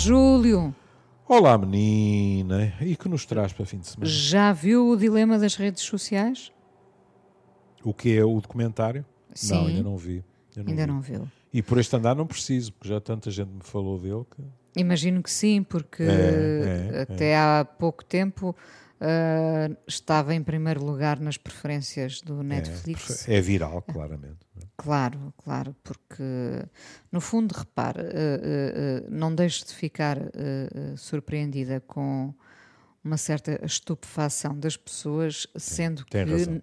[0.00, 0.74] Júlio.
[1.28, 2.72] Olá, menina.
[2.80, 4.10] E que nos traz para fim de semana?
[4.10, 6.50] Já viu o dilema das redes sociais?
[7.84, 9.04] O que é o documentário?
[9.34, 9.54] Sim.
[9.54, 10.24] Não, ainda não vi.
[10.56, 10.90] Não ainda vi.
[10.90, 11.28] não viu.
[11.52, 14.42] E por este andar não preciso, porque já tanta gente me falou dele que.
[14.80, 17.36] Imagino que sim, porque é, é, até é.
[17.36, 18.56] há pouco tempo
[19.00, 23.28] uh, estava em primeiro lugar nas preferências do Netflix.
[23.28, 24.38] É, é viral, claramente.
[24.76, 26.22] Claro, claro, porque
[27.12, 30.16] no fundo, repare, uh, uh, não deixe de ficar
[30.96, 32.34] surpreendida com
[33.04, 36.62] uma certa estupefação das pessoas, sendo Tem que razão.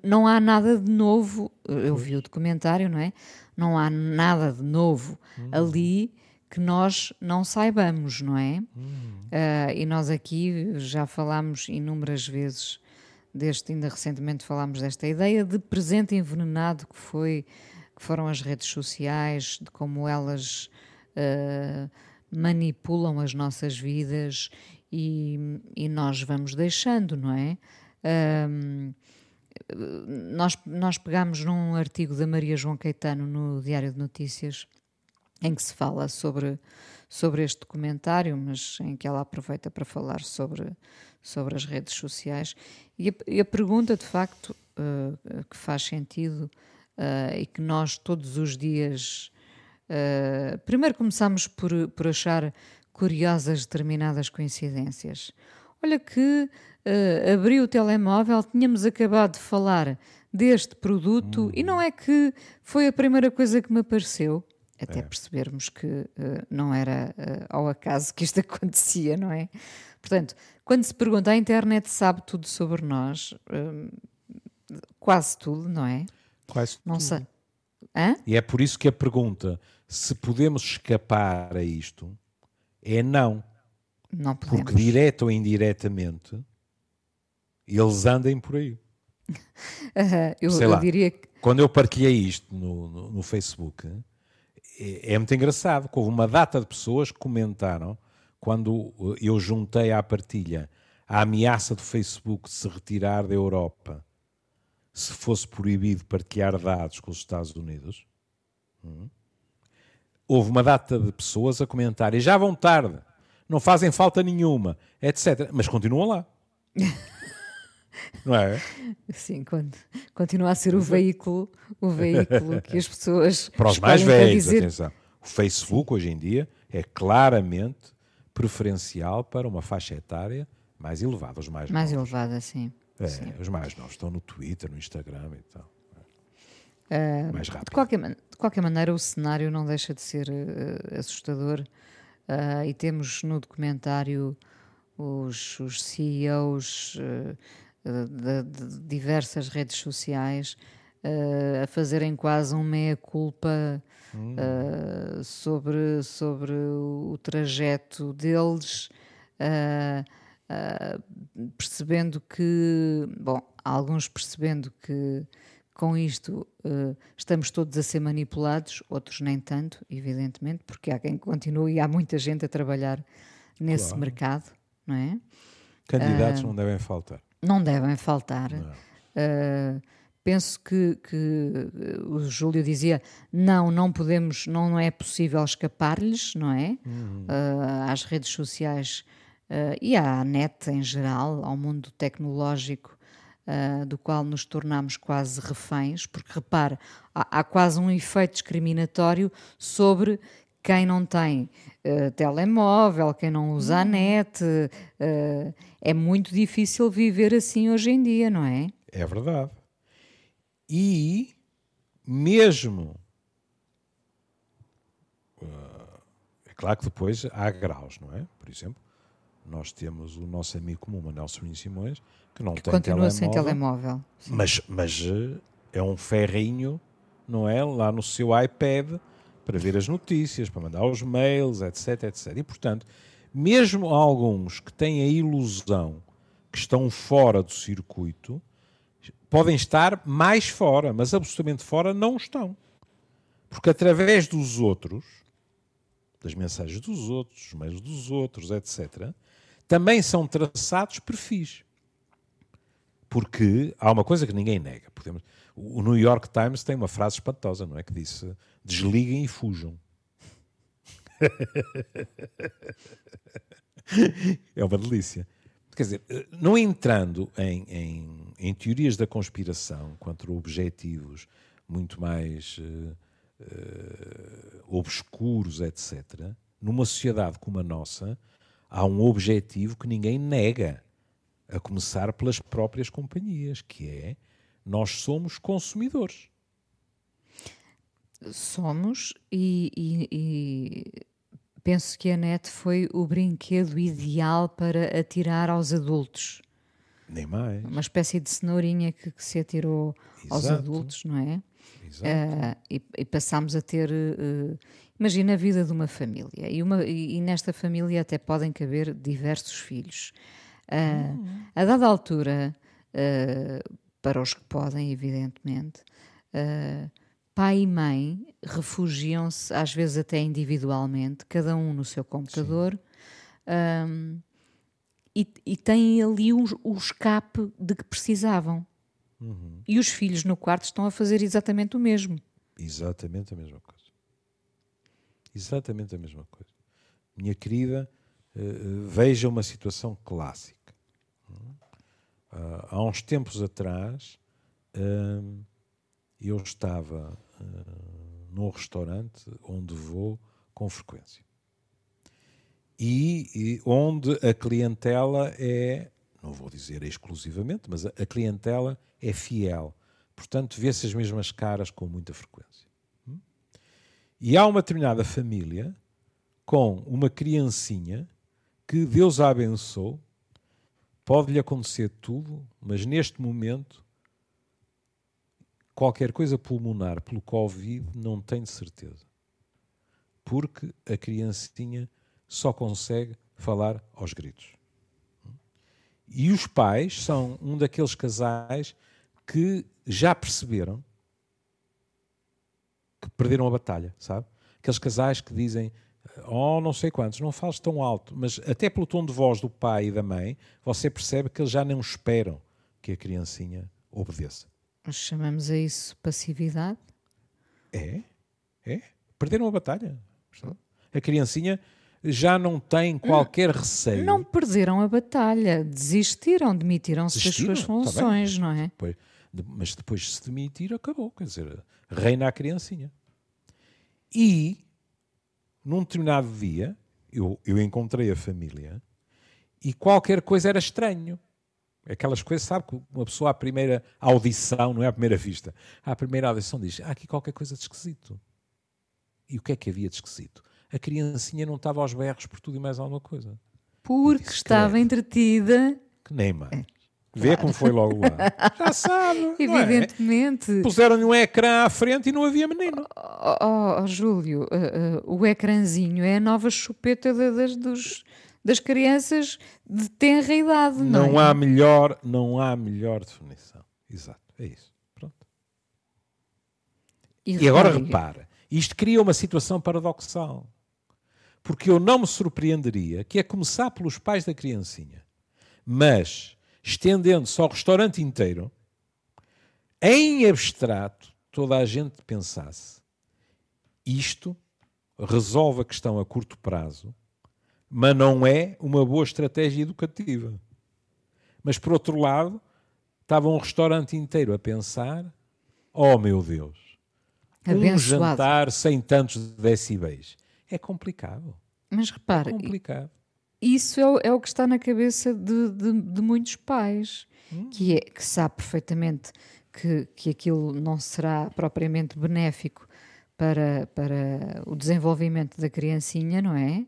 [0.00, 1.50] não há nada de novo.
[1.64, 3.12] Eu vi o documentário, não é?
[3.56, 5.48] Não há nada de novo hum.
[5.50, 6.14] ali
[6.54, 8.62] que nós não saibamos, não é?
[8.76, 9.26] Hum.
[9.26, 12.78] Uh, e nós aqui já falámos inúmeras vezes
[13.34, 17.44] deste, ainda recentemente falámos desta ideia de presente envenenado que foi
[17.96, 20.70] que foram as redes sociais, de como elas
[21.16, 21.90] uh,
[22.30, 24.48] manipulam as nossas vidas
[24.92, 27.58] e, e, nós vamos deixando, não é?
[28.04, 28.94] Uh,
[30.36, 34.68] nós, nós pegámos num artigo da Maria João Caetano no Diário de Notícias
[35.44, 36.58] em que se fala sobre,
[37.08, 40.72] sobre este documentário, mas em que ela aproveita para falar sobre,
[41.22, 42.56] sobre as redes sociais.
[42.98, 46.50] E a, e a pergunta, de facto, uh, que faz sentido
[46.96, 49.30] uh, e que nós todos os dias.
[49.88, 52.54] Uh, primeiro começamos por, por achar
[52.90, 55.30] curiosas determinadas coincidências.
[55.82, 56.48] Olha que
[56.86, 59.98] uh, abri o telemóvel, tínhamos acabado de falar
[60.32, 61.50] deste produto hum.
[61.52, 64.42] e não é que foi a primeira coisa que me apareceu
[64.84, 65.02] até é.
[65.02, 69.48] percebermos que uh, não era uh, ao acaso que isto acontecia, não é?
[70.00, 70.34] Portanto,
[70.64, 73.92] quando se pergunta, a internet sabe tudo sobre nós, uh,
[74.98, 76.06] quase tudo, não é?
[76.46, 77.04] Quase não tudo.
[77.04, 77.26] Sei.
[77.94, 78.16] Hã?
[78.26, 82.16] E é por isso que a pergunta, se podemos escapar a isto,
[82.82, 83.42] é não.
[84.12, 84.64] Não podemos.
[84.64, 86.38] Porque direto ou indiretamente,
[87.66, 88.78] eles andem por aí.
[90.40, 91.28] eu, Sei eu lá, diria que...
[91.40, 93.88] Quando eu partilhei isto no, no, no Facebook
[94.78, 97.96] é, é muito engraçado que houve uma data de pessoas que comentaram
[98.40, 100.68] quando eu juntei à partilha
[101.06, 104.04] a ameaça do Facebook de se retirar da Europa
[104.92, 108.06] se fosse proibido partilhar dados com os Estados Unidos.
[108.84, 109.08] Hum,
[110.26, 112.98] houve uma data de pessoas a comentar e já vão tarde,
[113.48, 115.50] não fazem falta nenhuma, etc.
[115.52, 116.26] Mas continuam lá.
[118.24, 118.60] Não é?
[119.12, 119.76] Sim, quando,
[120.14, 123.48] continua a ser o veículo, o veículo que as pessoas.
[123.50, 124.58] Para os mais velhos, dizer...
[124.58, 124.92] atenção.
[125.20, 125.94] O Facebook sim.
[125.94, 127.92] hoje em dia é claramente
[128.32, 130.46] preferencial para uma faixa etária
[130.78, 132.10] mais elevada, os mais Mais novos.
[132.10, 132.72] elevada, sim.
[132.98, 133.32] É, sim.
[133.40, 135.70] Os mais novos estão no Twitter, no Instagram e tal.
[136.90, 137.70] Uh, mais rápido.
[137.70, 141.60] De qualquer, de qualquer maneira, o cenário não deixa de ser uh, assustador
[142.28, 144.36] uh, e temos no documentário
[144.96, 146.98] os, os CEOs
[147.84, 150.56] de, de diversas redes sociais
[151.04, 153.82] uh, a fazerem quase um meia-culpa
[154.14, 154.34] hum.
[154.34, 158.88] uh, sobre, sobre o trajeto deles,
[159.38, 160.04] uh,
[161.56, 165.26] percebendo que, bom, alguns percebendo que
[165.72, 166.46] com isto
[167.16, 171.88] estamos todos a ser manipulados, outros nem tanto, evidentemente, porque há quem continue e há
[171.88, 173.04] muita gente a trabalhar
[173.58, 174.00] nesse claro.
[174.00, 174.52] mercado,
[174.86, 175.18] não é?
[175.88, 177.23] Candidatos não devem faltar.
[177.46, 178.52] Não devem faltar.
[178.52, 179.80] Uh,
[180.24, 181.70] penso que, que,
[182.06, 186.78] o Júlio dizia não, não podemos, não é possível escapar-lhes, não é?
[186.84, 187.26] Uhum.
[187.28, 189.04] Uh, às redes sociais
[189.50, 192.96] uh, e à net em geral, ao mundo tecnológico
[193.46, 196.78] uh, do qual nos tornamos quase reféns, porque repare,
[197.14, 200.18] há, há quase um efeito discriminatório sobre
[200.64, 201.50] quem não tem
[201.84, 203.90] uh, telemóvel, quem não usa a uhum.
[203.90, 208.68] net, uh, é muito difícil viver assim hoje em dia, não é?
[208.90, 209.50] É verdade.
[210.68, 211.34] E
[212.06, 212.96] mesmo.
[215.42, 216.00] Uh,
[216.46, 218.26] é claro que depois há graus, não é?
[218.38, 218.82] Por exemplo,
[219.44, 222.02] nós temos o nosso amigo comum, Manuel Sobrinho Simões,
[222.34, 223.10] que não que tem continua telemóvel.
[223.10, 224.04] sem telemóvel.
[224.28, 225.02] Mas, mas
[225.74, 226.80] é um ferrinho,
[227.28, 227.62] não é?
[227.62, 228.98] Lá no seu iPad
[229.44, 232.36] para ver as notícias, para mandar os mails, etc, etc.
[232.36, 232.86] E, portanto,
[233.32, 236.02] mesmo alguns que têm a ilusão
[236.50, 238.40] que estão fora do circuito,
[239.28, 242.56] podem estar mais fora, mas absolutamente fora não estão.
[243.50, 245.04] Porque através dos outros,
[246.22, 249.12] das mensagens dos outros, dos mails dos outros, etc.,
[249.66, 251.64] também são traçados perfis.
[253.08, 254.90] Porque há uma coisa que ninguém nega.
[254.92, 255.22] Podemos,
[255.54, 257.82] o New York Times tem uma frase espantosa, não é?
[257.82, 258.34] Que disse:
[258.64, 259.78] desliguem e fujam.
[264.56, 265.26] é uma delícia.
[265.74, 266.02] Quer dizer,
[266.40, 271.26] não entrando em, em, em teorias da conspiração contra objetivos
[271.68, 272.96] muito mais uh,
[273.40, 278.18] uh, obscuros, etc., numa sociedade como a nossa,
[278.70, 280.82] há um objetivo que ninguém nega,
[281.48, 284.16] a começar pelas próprias companhias, que é
[284.64, 286.28] nós somos consumidores.
[288.32, 291.06] Somos, e, e, e
[291.62, 296.40] penso que a net foi o brinquedo ideal para atirar aos adultos.
[297.08, 297.62] Nem mais.
[297.64, 300.34] Uma espécie de cenourinha que, que se atirou Exato.
[300.34, 301.42] aos adultos, não é?
[301.84, 302.04] Exato.
[302.04, 303.90] Uh, e, e passámos a ter.
[303.90, 304.58] Uh,
[304.98, 306.50] imagina a vida de uma família.
[306.50, 310.12] E, uma, e, nesta família até podem caber diversos filhos.
[310.70, 311.42] Uh, hum.
[311.54, 312.56] A dada altura,
[314.04, 315.82] para os que podem, evidentemente,
[317.34, 322.78] pai e mãe refugiam-se, às vezes até individualmente, cada um no seu computador.
[323.88, 324.20] Um,
[325.16, 328.66] e, e têm ali o, o escape de que precisavam.
[329.18, 329.62] Uhum.
[329.66, 332.20] E os filhos no quarto estão a fazer exatamente o mesmo.
[332.58, 333.84] Exatamente a mesma coisa.
[335.34, 336.52] Exatamente a mesma coisa.
[337.16, 337.88] Minha querida,
[338.36, 340.74] uh, veja uma situação clássica.
[342.34, 344.18] Uh, há uns tempos atrás,
[344.76, 345.44] uh,
[346.20, 347.16] eu estava
[348.30, 350.18] num restaurante onde vou
[350.52, 351.22] com frequência.
[352.78, 355.90] E, e, onde a clientela é,
[356.22, 359.74] não vou dizer exclusivamente, mas a, a clientela é fiel.
[360.16, 362.66] Portanto, vê-se as mesmas caras com muita frequência.
[363.06, 363.18] Hum?
[364.20, 365.74] E há uma determinada família
[366.44, 368.08] com uma criancinha
[368.66, 370.00] que Deus a abençoou,
[371.04, 373.84] pode-lhe acontecer tudo, mas neste momento,
[375.74, 379.06] qualquer coisa pulmonar pelo Covid não tenho certeza.
[380.24, 381.88] Porque a criancinha
[382.26, 384.54] só consegue falar aos gritos.
[386.08, 388.74] E os pais são um daqueles casais
[389.26, 390.82] que já perceberam
[393.00, 394.26] que perderam a batalha, sabe?
[394.58, 395.70] Aqueles casais que dizem,
[396.26, 399.50] oh, não sei quantos, não fales tão alto, mas até pelo tom de voz do
[399.50, 402.40] pai e da mãe, você percebe que eles já não esperam
[402.80, 404.46] que a criancinha obedeça.
[404.90, 406.78] Chamamos a isso passividade?
[407.72, 408.02] É,
[408.66, 408.82] é.
[409.18, 409.98] Perderam a batalha.
[410.92, 411.58] A criancinha
[412.04, 414.04] já não tem qualquer receio.
[414.04, 418.64] Não perderam a batalha, desistiram, demitiram-se das suas tá funções, não é?
[418.64, 418.96] Depois,
[419.32, 421.10] mas depois de se demitir, acabou.
[421.10, 422.92] Quer dizer, reina a criancinha.
[424.14, 424.58] E,
[425.64, 426.76] num determinado dia,
[427.10, 428.82] eu, eu encontrei a família
[429.62, 431.18] e qualquer coisa era estranho.
[431.88, 435.94] Aquelas coisas, sabe, que uma pessoa à primeira audição, não é à primeira vista, à
[435.94, 438.18] primeira audição diz: há aqui qualquer coisa de esquisito.
[439.28, 440.42] E o que é que havia de esquisito?
[440.72, 443.38] A criancinha não estava aos berros por tudo e mais alguma coisa.
[443.82, 445.78] Porque disse, estava entretida.
[446.04, 446.64] Que nem mais.
[447.14, 447.40] Vê claro.
[447.42, 448.10] como foi logo lá.
[448.58, 449.20] Já sabe.
[449.38, 449.42] É?
[449.42, 450.58] Evidentemente.
[450.58, 450.62] É?
[450.62, 452.84] Puseram-lhe um ecrã à frente e não havia menino.
[452.96, 458.04] Oh, oh, oh Júlio, uh, uh, o ecrãzinho é a nova chupeta das, dos,
[458.44, 460.82] das crianças de tenra idade.
[460.82, 461.24] Não, não é?
[461.24, 463.64] há melhor, não há melhor definição.
[463.88, 464.72] Exato, é isso.
[464.94, 465.14] Pronto.
[467.24, 470.48] E, e agora repara, isto cria uma situação paradoxal.
[471.44, 475.04] Porque eu não me surpreenderia que é começar pelos pais da criancinha,
[475.64, 476.33] mas
[476.64, 478.50] estendendo-se ao restaurante inteiro,
[479.80, 482.82] em abstrato, toda a gente pensasse
[483.86, 484.34] isto
[484.98, 486.94] resolve a questão a curto prazo
[487.76, 490.32] mas não é uma boa estratégia educativa.
[491.42, 492.40] Mas por outro lado,
[493.02, 495.04] estava um restaurante inteiro a pensar:
[495.72, 496.56] oh meu Deus,
[497.44, 497.74] Abençoado.
[497.74, 500.16] um jantar sem tantos decibéis.
[500.48, 501.36] É complicado.
[501.68, 502.90] Mas repare, é complicado.
[503.44, 507.48] Isso é o, é o, que está na cabeça de, de, de muitos pais, hum.
[507.50, 509.12] que, é, que sabe perfeitamente
[509.52, 512.66] que, que aquilo não será propriamente benéfico
[513.16, 516.64] para, para o desenvolvimento da criancinha, não é?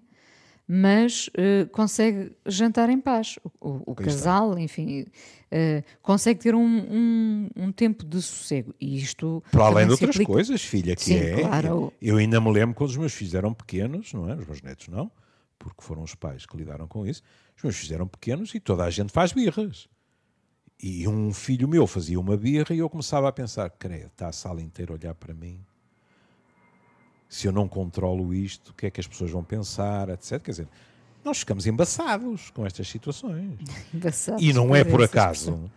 [0.68, 3.38] mas uh, consegue jantar em paz.
[3.60, 8.74] O, o, casal, enfim, uh, consegue ter um, um, um, tempo de sossego.
[8.80, 9.42] E isto.
[9.52, 10.32] Para além de outras aplica...
[10.32, 11.40] coisas, filha, que Sim, é.
[11.40, 11.92] Claro.
[12.02, 14.34] Eu ainda me lembro quando os meus filhos eram pequenos, não é?
[14.34, 15.10] Os meus netos não,
[15.58, 17.22] porque foram os pais que lidaram com isso.
[17.56, 19.88] Os meus filhos eram pequenos e toda a gente faz birras.
[20.82, 24.32] E um filho meu fazia uma birra e eu começava a pensar: creio, está a
[24.32, 25.64] sala inteira a olhar para mim
[27.28, 30.40] se eu não controlo isto, o que é que as pessoas vão pensar, etc.
[30.40, 30.68] Quer dizer,
[31.24, 33.58] nós ficamos embaçados com estas situações.
[33.92, 35.70] Embaçados e não é por acaso.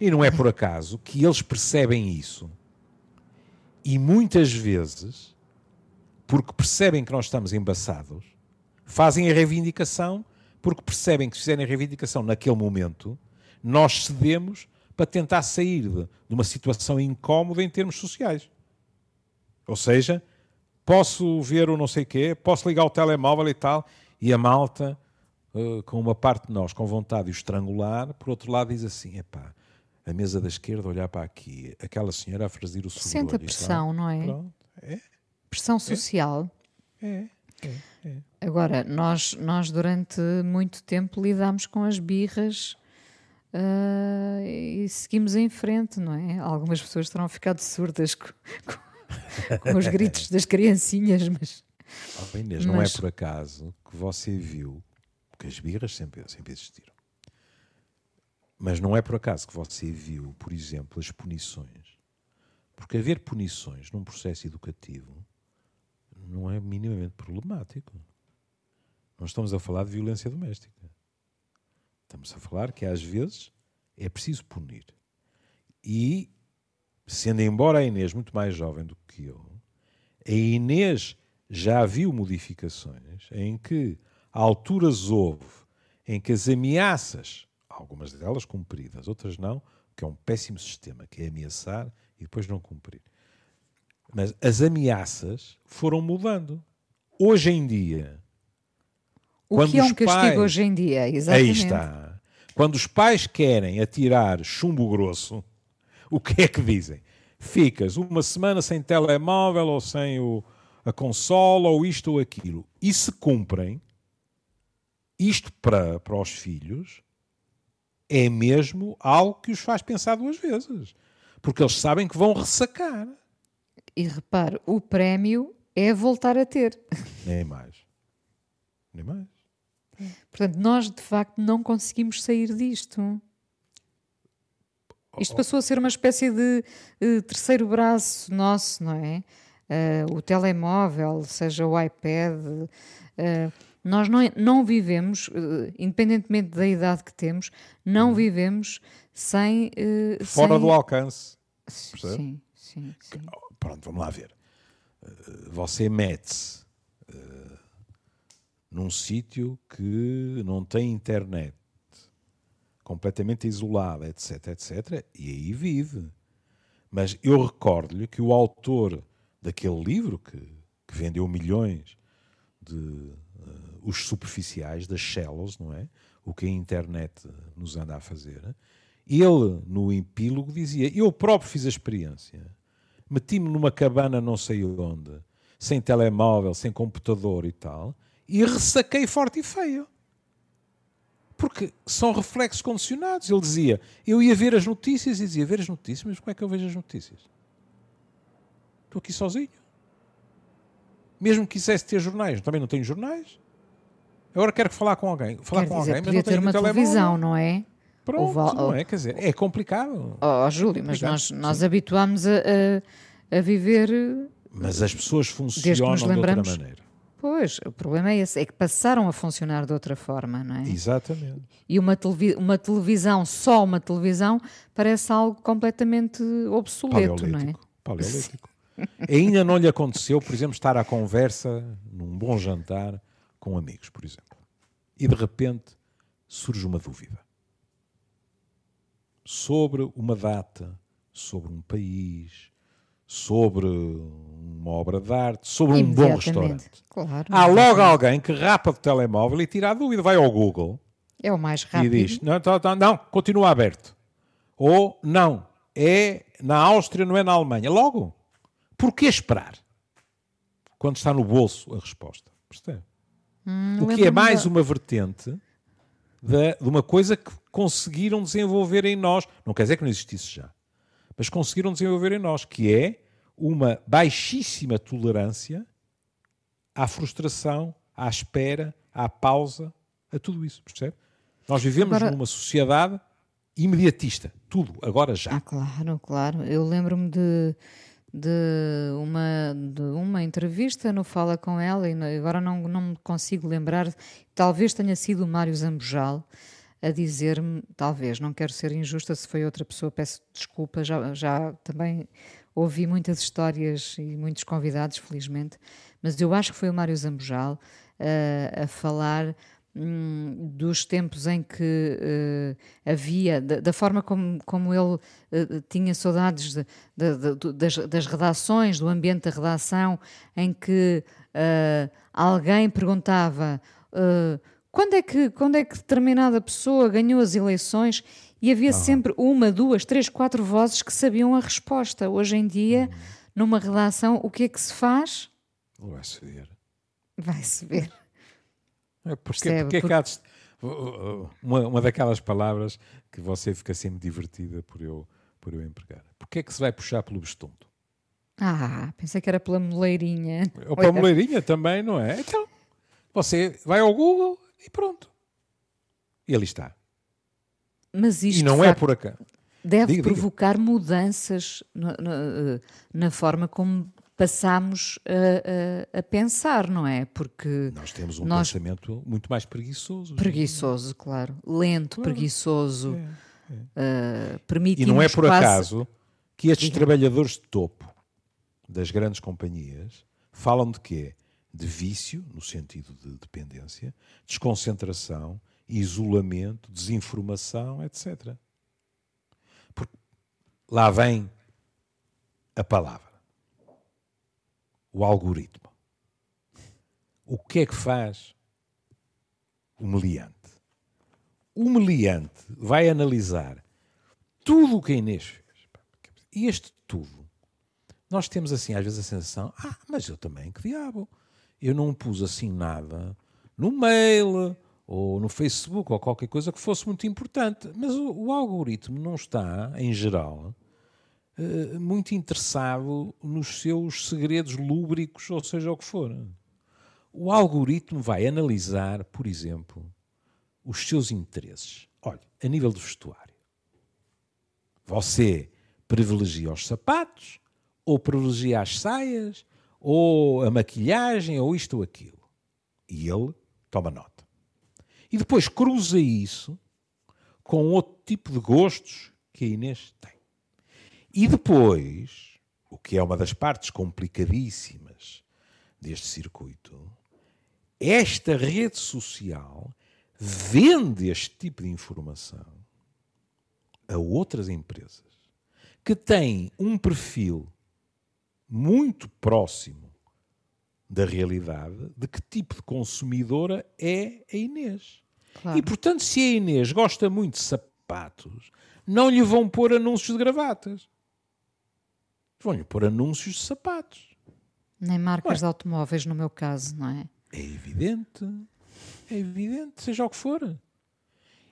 [0.00, 2.50] E não é por acaso que eles percebem isso
[3.84, 5.36] e muitas vezes
[6.26, 8.24] porque percebem que nós estamos embaçados,
[8.90, 10.24] fazem a reivindicação
[10.60, 13.18] porque percebem que se fizerem a reivindicação naquele momento,
[13.62, 18.50] nós cedemos para tentar sair de, de uma situação incómoda em termos sociais.
[19.66, 20.22] Ou seja,
[20.84, 23.86] posso ver o não sei quê, posso ligar o telemóvel e tal,
[24.20, 24.98] e a malta,
[25.54, 28.84] uh, com uma parte de nós com vontade de o estrangular, por outro lado diz
[28.84, 29.54] assim, epá,
[30.04, 33.30] a mesa da esquerda olhar para aqui, aquela senhora a fazer o sobrolho.
[33.30, 34.24] Sente a pressão, não é?
[34.24, 34.54] Pronto.
[34.82, 35.00] é?
[35.48, 36.50] Pressão social.
[37.00, 37.08] É.
[37.08, 37.39] é.
[37.68, 38.16] É.
[38.40, 42.76] Agora, nós, nós durante muito tempo lidamos com as birras
[43.52, 46.38] uh, e seguimos em frente, não é?
[46.38, 51.62] Algumas pessoas terão ficado surdas com, com, com os gritos das criancinhas, mas...
[52.34, 52.74] Oh, Inês, mas...
[52.74, 54.82] não é por acaso que você viu
[55.38, 56.92] que as birras sempre, sempre existiram.
[58.58, 61.98] Mas não é por acaso que você viu, por exemplo, as punições.
[62.76, 65.24] Porque haver punições num processo educativo
[66.30, 67.92] não é minimamente problemático.
[69.18, 70.90] Não estamos a falar de violência doméstica.
[72.02, 73.52] Estamos a falar que às vezes
[73.96, 74.86] é preciso punir.
[75.84, 76.30] E,
[77.06, 79.44] sendo embora a Inês muito mais jovem do que eu,
[80.26, 81.16] a Inês
[81.48, 83.98] já viu modificações em que
[84.32, 85.46] alturas houve
[86.06, 89.62] em que as ameaças algumas delas cumpridas, outras não,
[89.96, 93.00] que é um péssimo sistema, que é ameaçar e depois não cumprir.
[94.14, 96.62] Mas as ameaças foram mudando.
[97.18, 98.20] Hoje em dia.
[99.48, 101.50] O que é um castigo pais, hoje em dia, exatamente.
[101.50, 102.20] Aí está.
[102.54, 105.42] Quando os pais querem atirar chumbo grosso,
[106.10, 107.02] o que é que dizem?
[107.38, 110.44] Ficas uma semana sem telemóvel ou sem o,
[110.84, 112.66] a consola ou isto ou aquilo.
[112.82, 113.80] E se cumprem,
[115.18, 117.02] isto para, para os filhos
[118.08, 120.94] é mesmo algo que os faz pensar duas vezes.
[121.40, 123.08] Porque eles sabem que vão ressacar.
[123.96, 126.78] E repare, o prémio é voltar a ter.
[127.26, 127.76] Nem mais.
[128.92, 129.26] Nem mais.
[130.30, 133.20] Portanto, nós de facto não conseguimos sair disto.
[135.18, 136.64] Isto passou a ser uma espécie de
[137.02, 139.22] uh, terceiro braço nosso, não é?
[139.68, 142.34] Uh, o telemóvel, seja o iPad.
[142.38, 145.30] Uh, nós não, não vivemos,
[145.78, 147.50] independentemente da idade que temos,
[147.84, 148.14] não uhum.
[148.14, 148.80] vivemos
[149.12, 149.70] sem.
[150.22, 150.60] Fora sem...
[150.60, 151.38] do alcance.
[151.66, 153.20] Sim, sim, sim.
[153.60, 154.34] Pronto, vamos lá ver.
[155.02, 155.08] Eh,
[155.50, 156.60] você mete-se
[158.70, 161.56] num sítio que não tem internet,
[162.84, 166.10] completamente isolado, etc, etc, e aí vive.
[166.90, 169.04] Mas eu recordo-lhe que o autor
[169.42, 170.38] daquele livro, que,
[170.86, 171.96] que vendeu milhões
[172.62, 173.12] de
[173.82, 175.88] os superficiais, das shallows, não é?
[176.24, 178.54] O que a internet nos anda a fazer.
[179.06, 182.54] Ele, no epílogo, dizia: Eu próprio fiz a experiência.
[183.10, 185.10] Meti-me numa cabana não sei onde,
[185.58, 187.94] sem telemóvel, sem computador e tal,
[188.28, 189.86] e ressaquei forte e feio.
[191.36, 193.28] Porque são reflexos condicionados.
[193.28, 196.34] Ele dizia: Eu ia ver as notícias e dizia: Ver as notícias, mas como é
[196.34, 197.18] que eu vejo as notícias?
[198.84, 199.48] Estou aqui sozinho.
[201.20, 203.40] Mesmo que quisesse ter jornais, também não tenho jornais.
[204.34, 205.38] Agora quero falar com alguém.
[205.38, 207.64] Falar Quer com dizer, alguém, mas não ter uma televisão, não é?
[208.10, 208.54] Pronto, Val...
[208.54, 208.84] não é?
[208.84, 210.16] Quer dizer, é complicado.
[210.20, 213.90] Oh, oh Júlio, mas nós, nós habituámos a, a, a, viver.
[214.52, 216.90] Mas as pessoas funcionam de outra maneira.
[217.18, 220.62] Pois, o problema é esse, é que passaram a funcionar de outra forma, não é?
[220.62, 221.42] Exatamente.
[221.68, 224.40] E uma, televi uma televisão, só uma televisão,
[224.74, 227.52] parece algo completamente obsoleto, não é?
[227.84, 228.48] Paleolítico.
[229.06, 231.62] Ainda não lhe aconteceu, por exemplo, estar à conversa
[231.92, 232.98] num bom jantar
[233.38, 234.38] com amigos, por exemplo.
[234.98, 235.76] E de repente
[236.26, 237.18] surge uma dúvida
[239.30, 240.76] sobre uma data,
[241.12, 242.50] sobre um país,
[243.06, 246.68] sobre uma obra de arte, sobre um bom restaurante.
[246.90, 250.80] Claro, Há logo alguém que rapa do telemóvel e tira a dúvida, vai ao Google.
[251.22, 251.94] É o mais rápido.
[251.94, 253.96] E diz: não, não, tá, tá, não, continua aberto.
[254.56, 255.46] Ou não,
[255.76, 257.70] é na Áustria, não é na Alemanha.
[257.70, 258.12] Logo,
[258.76, 259.54] porquê esperar?
[260.76, 262.32] Quando está no bolso a resposta.
[262.48, 262.82] Percebe?
[263.46, 265.38] Hum, o que é mais uma vertente
[266.22, 269.26] de, de, uma coisa que conseguiram desenvolver em nós.
[269.44, 270.50] Não quer dizer que não existisse já,
[271.16, 273.02] mas conseguiram desenvolver em nós, que é
[273.36, 275.66] uma baixíssima tolerância
[276.74, 279.72] à frustração, à espera, à pausa,
[280.12, 280.94] a tudo isso, percebe?
[281.48, 282.10] Nós vivemos agora...
[282.10, 283.00] numa sociedade
[283.56, 285.32] imediatista, tudo, agora já.
[285.32, 286.44] Ah, claro, claro.
[286.44, 287.54] Eu lembro-me de
[288.12, 293.46] de uma, de uma entrevista no Fala Com Ela, e agora não, não me consigo
[293.46, 293.92] lembrar,
[294.34, 296.26] talvez tenha sido o Mário Zambojal,
[296.82, 301.52] a dizer-me, talvez, não quero ser injusta, se foi outra pessoa, peço desculpa, já, já
[301.62, 302.08] também
[302.54, 305.58] ouvi muitas histórias e muitos convidados, felizmente,
[306.02, 307.60] mas eu acho que foi o Mário Zambojal
[308.00, 309.36] uh, a falar
[309.74, 315.94] hum, dos tempos em que uh, havia, da, da, forma como, como ele uh, tinha
[315.94, 319.98] saudades de, de, de, das, das, redações, do ambiente da redação,
[320.36, 321.04] em que
[322.12, 323.60] alguém perguntava
[324.72, 328.04] quando é, que, quando é que determinada pessoa ganhou as eleições
[328.40, 332.08] e havia sempre uma, duas, três, quatro vozes que sabiam a resposta.
[332.08, 332.98] Hoje em dia, uhum.
[333.34, 335.28] numa redação, o que é que se faz?
[335.78, 336.48] Vai-se ver.
[337.18, 337.92] Vai-se ver.
[339.04, 339.94] É porque, Percebe, porque, porque...
[339.94, 340.30] É que
[341.42, 342.78] uma, uma daquelas palavras
[343.10, 345.08] que você fica sempre divertida por eu,
[345.40, 346.04] por eu empregar.
[346.18, 347.66] Porquê é que se vai puxar pelo bestunto?
[348.38, 350.50] Ah, pensei que era pela moleirinha.
[350.66, 352.20] Ou pela moleirinha também, não é?
[352.20, 352.46] Então,
[353.12, 355.10] você vai ao Google e pronto.
[356.28, 356.74] E ali está.
[357.92, 359.18] Mas isto e não é por acaso.
[359.62, 360.64] Deve diga, provocar diga.
[360.64, 362.60] mudanças na, na,
[362.94, 367.06] na, forma como passamos a, a, a, pensar, não é?
[367.06, 368.52] Porque nós temos um nós...
[368.52, 370.14] pensamento muito mais preguiçoso.
[370.14, 371.34] Preguiçoso, claro.
[371.46, 372.12] Lento, claro.
[372.12, 372.96] preguiçoso.
[372.96, 374.36] É, é.
[374.36, 375.46] Uh, e não é por quase...
[375.46, 375.88] acaso
[376.36, 376.80] que estes diga.
[376.80, 377.90] trabalhadores de topo
[378.68, 381.14] das grandes companhias falam de quê?
[381.52, 383.94] De vício, no sentido de dependência,
[384.26, 388.36] desconcentração, isolamento, desinformação, etc.
[389.74, 389.96] Porque
[390.70, 391.30] lá vem
[392.54, 393.09] a palavra,
[394.92, 395.70] o algoritmo.
[397.24, 398.34] O que é que faz
[399.78, 400.34] o meliante?
[401.54, 403.64] O meliante vai analisar
[404.44, 405.68] tudo o que a Inês fez.
[406.34, 407.28] E este tudo,
[408.10, 411.08] nós temos assim às vezes a sensação, ah, mas eu também, que diabo,
[411.60, 413.16] eu não pus assim nada
[413.56, 414.56] no mail,
[414.90, 417.70] ou no Facebook ou qualquer coisa que fosse muito importante.
[417.76, 420.52] Mas o, o algoritmo não está, em geral,
[421.78, 426.14] muito interessado nos seus segredos lúbricos, ou seja o que for.
[427.12, 429.92] O algoritmo vai analisar, por exemplo,
[430.64, 431.88] os seus interesses.
[432.02, 433.34] Olha, a nível do vestuário.
[434.86, 435.50] Você
[435.88, 437.40] privilegia os sapatos,
[437.84, 439.44] ou privilegia as saias,
[439.80, 442.28] ou a maquilhagem, ou isto ou aquilo.
[442.88, 443.34] E ele
[443.70, 444.24] toma nota.
[445.10, 446.58] E depois cruza isso
[447.42, 450.19] com outro tipo de gostos que a Inês tem.
[451.12, 455.24] E depois, o que é uma das partes complicadíssimas
[455.80, 456.90] deste circuito,
[457.78, 459.74] esta rede social
[460.18, 462.46] vende este tipo de informação
[463.88, 465.02] a outras empresas
[465.82, 467.50] que têm um perfil
[468.48, 469.90] muito próximo
[470.88, 475.02] da realidade de que tipo de consumidora é a Inês.
[475.40, 475.58] Claro.
[475.58, 478.50] E, portanto, se a Inês gosta muito de sapatos,
[478.86, 480.88] não lhe vão pôr anúncios de gravatas.
[482.40, 484.16] Vão-lhe pôr anúncios de sapatos.
[484.80, 485.38] Nem marcas Ué.
[485.38, 487.08] de automóveis, no meu caso, não é?
[487.32, 488.24] É evidente.
[489.10, 490.58] É evidente, seja o que for.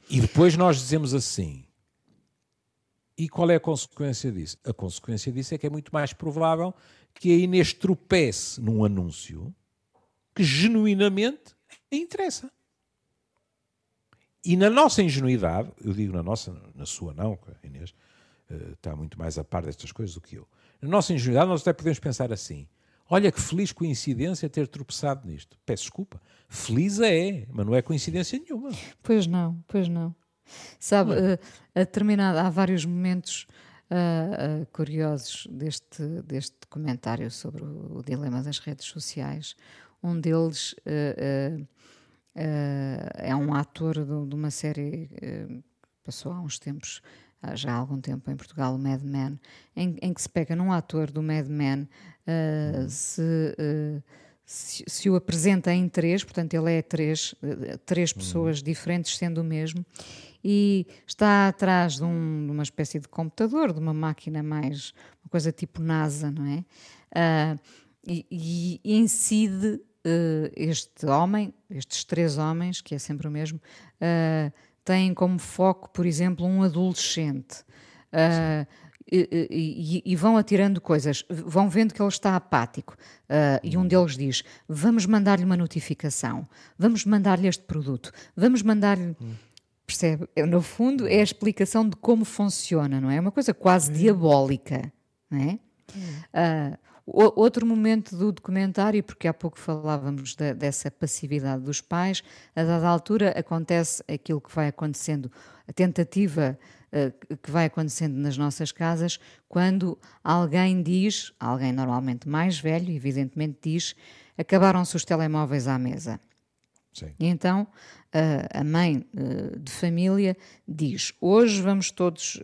[0.08, 1.64] E depois nós dizemos assim.
[3.16, 4.56] E qual é a consequência disso?
[4.64, 6.72] A consequência disso é que é muito mais provável
[7.12, 9.54] que a Inês tropece num anúncio
[10.34, 11.56] que genuinamente
[11.92, 12.50] a interessa.
[14.44, 17.90] E na nossa ingenuidade, eu digo na nossa, na sua não, a Inês
[18.48, 20.48] uh, está muito mais a par destas coisas do que eu.
[20.80, 22.68] Na nossa ingenuidade, nós até podemos pensar assim:
[23.08, 25.58] olha que feliz coincidência ter tropeçado nisto.
[25.66, 26.20] Peço desculpa.
[26.48, 28.70] Feliz é, mas não é coincidência nenhuma.
[29.02, 30.14] Pois não, pois não.
[30.78, 31.34] Sabe, é?
[31.34, 31.38] uh,
[31.74, 33.46] a determinada, há vários momentos
[33.90, 39.54] uh, uh, curiosos deste, deste documentário sobre o, o, dilema das redes sociais.
[40.02, 41.66] Um deles uh,
[42.34, 45.62] é um ator de, de uma série que
[46.04, 47.02] passou há uns tempos,
[47.54, 49.38] já há algum tempo em Portugal, o Mad Men,
[49.76, 51.88] em, em que se pega num ator do Mad Men,
[52.26, 52.88] uhum.
[52.88, 53.54] se
[54.50, 57.34] se, se, o apresenta em três, portanto ele é três,
[57.84, 58.16] três uhum.
[58.16, 59.84] pessoas diferentes sendo o mesmo,
[60.42, 65.28] e está atrás de, um, de, uma espécie de computador, de uma máquina mais, uma
[65.28, 66.64] coisa tipo NASA, não é?
[67.54, 67.60] Uh,
[68.06, 73.60] e, e, incide uh, este homem, estes três homens, que é sempre o mesmo,
[74.00, 74.52] uh,
[74.88, 77.62] têm como foco, por exemplo, um adolescente.
[79.10, 82.94] E, e, e, vão atirando coisas, vão vendo que ele está apático.
[83.24, 83.88] Uh, e um uhum.
[83.88, 86.46] deles diz: Vamos mandar-lhe uma notificação,
[86.78, 89.16] vamos mandar-lhe este produto, vamos mandar-lhe.
[89.20, 89.34] Hum.
[89.86, 90.28] Percebe?
[90.46, 93.16] No fundo, é a explicação de como funciona, não é?
[93.16, 94.92] É uma coisa quase diabólica,
[95.30, 95.58] não é?
[95.94, 96.78] Uh,
[97.10, 102.22] outro momento do documentário, porque há pouco falávamos de, dessa passividade dos pais,
[102.54, 105.30] a dada altura acontece aquilo que vai acontecendo,
[105.66, 106.58] a tentativa
[106.92, 109.18] uh, que vai acontecendo nas nossas casas,
[109.48, 113.96] quando alguém diz, alguém normalmente mais velho, evidentemente diz,
[114.36, 116.20] acabaram-se os telemóveis à mesa.
[116.92, 117.14] Sim.
[117.18, 117.66] E então
[118.52, 119.06] a mãe
[119.60, 122.40] de família diz: Hoje vamos todos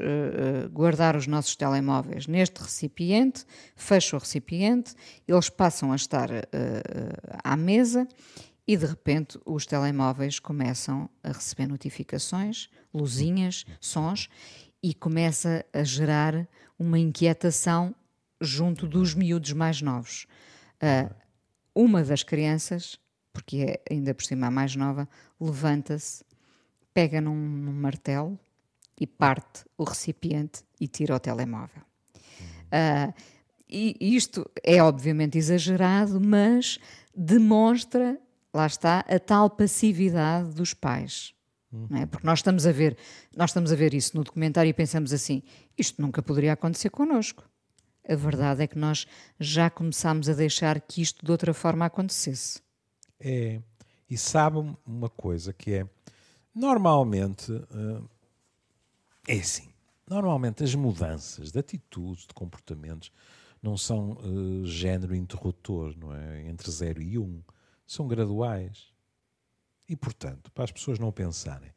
[0.73, 4.95] guardar os nossos telemóveis neste recipiente, fecha o recipiente,
[5.27, 6.29] eles passam a estar
[7.43, 8.07] à mesa
[8.67, 14.29] e de repente os telemóveis começam a receber notificações, luzinhas, sons
[14.83, 16.47] e começa a gerar
[16.79, 17.95] uma inquietação
[18.41, 20.27] junto dos miúdos mais novos.
[21.75, 22.99] uma das crianças
[23.35, 25.07] porque é ainda por cima a mais nova,
[25.39, 26.25] levanta-se,
[26.95, 28.39] pega num, num, martelo
[28.99, 31.83] e parte o recipiente e tira o telemóvel.
[32.67, 33.13] Uh,
[33.69, 36.79] e isto é obviamente exagerado, mas
[37.15, 38.19] demonstra,
[38.53, 41.35] lá está, a tal passividade dos pais.
[42.01, 42.07] É?
[42.07, 42.97] Porque nós estamos a ver,
[43.37, 45.43] nós estamos a ver isso no documentário e pensamos assim:
[45.77, 47.45] isto nunca poderia acontecer connosco.
[48.09, 49.07] A verdade é que nós
[49.41, 52.61] já começámos a deixar que isto de outra forma acontecesse.
[53.19, 53.61] É,
[54.09, 55.89] e sabe uma coisa que é,
[56.55, 58.09] normalmente, uh,
[59.27, 59.69] é assim,
[60.09, 63.11] normalmente as mudanças de atitudes, de comportamentos,
[63.63, 66.47] não são uh, género interruptor, não é?
[66.49, 67.23] Entre 0 e 1.
[67.23, 67.43] Um,
[67.87, 68.93] são graduais.
[69.89, 71.71] E, portanto, para as pessoas não pensarem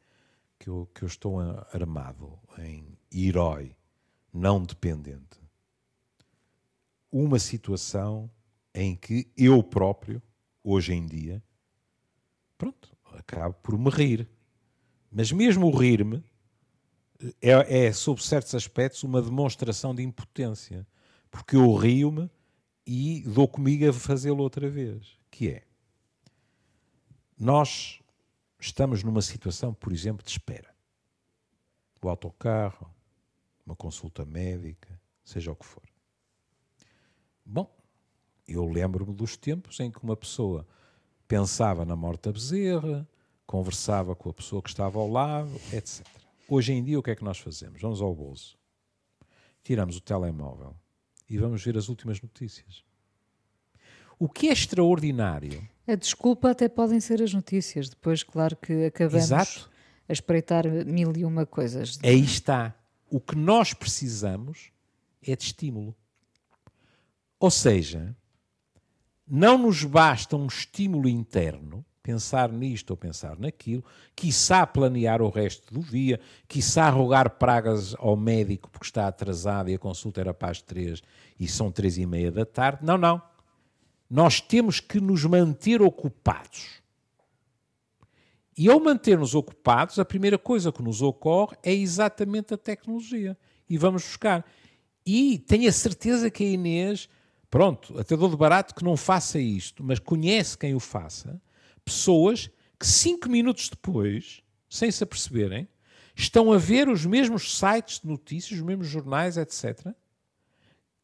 [0.58, 1.40] que eu, que eu estou
[1.72, 3.74] armado em herói
[4.32, 5.40] não dependente,
[7.10, 8.30] uma situação
[8.74, 10.22] em que eu próprio
[10.62, 11.42] hoje em dia,
[12.56, 14.28] pronto, acabo por me rir.
[15.10, 16.22] Mas mesmo o rir-me
[17.40, 20.86] é, é, sob certos aspectos, uma demonstração de impotência.
[21.30, 22.30] Porque eu rio-me
[22.86, 25.18] e dou comigo a fazê-lo outra vez.
[25.30, 25.66] Que é,
[27.38, 28.00] nós
[28.58, 30.74] estamos numa situação, por exemplo, de espera.
[32.00, 32.92] O autocarro,
[33.66, 35.82] uma consulta médica, seja o que for.
[37.44, 37.77] Bom,
[38.48, 40.66] eu lembro-me dos tempos em que uma pessoa
[41.26, 43.06] pensava na morte da bezerra,
[43.46, 46.06] conversava com a pessoa que estava ao lado, etc.
[46.48, 47.80] Hoje em dia, o que é que nós fazemos?
[47.80, 48.58] Vamos ao bolso,
[49.62, 50.74] tiramos o telemóvel
[51.28, 52.82] e vamos ver as últimas notícias.
[54.18, 55.68] O que é extraordinário.
[55.86, 59.70] A desculpa até podem ser as notícias, depois, claro que acabamos Exato.
[60.08, 61.98] a espreitar mil e uma coisas.
[62.02, 62.74] Aí está.
[63.10, 64.70] O que nós precisamos
[65.22, 65.94] é de estímulo.
[67.38, 68.16] Ou seja,
[69.30, 73.84] não nos basta um estímulo interno, pensar nisto ou pensar naquilo,
[74.16, 79.74] quiçá planear o resto do dia, quiçá rogar pragas ao médico porque está atrasado e
[79.74, 81.02] a consulta era para as três
[81.38, 82.78] e são três e meia da tarde.
[82.82, 83.20] Não, não.
[84.08, 86.78] Nós temos que nos manter ocupados.
[88.56, 93.36] E ao manter-nos ocupados, a primeira coisa que nos ocorre é exatamente a tecnologia.
[93.68, 94.44] E vamos buscar.
[95.04, 97.08] E tenho a certeza que a Inês
[97.50, 101.40] pronto, até dou de barato que não faça isto, mas conhece quem o faça,
[101.84, 105.68] pessoas que cinco minutos depois, sem se aperceberem,
[106.14, 109.88] estão a ver os mesmos sites de notícias, os mesmos jornais, etc.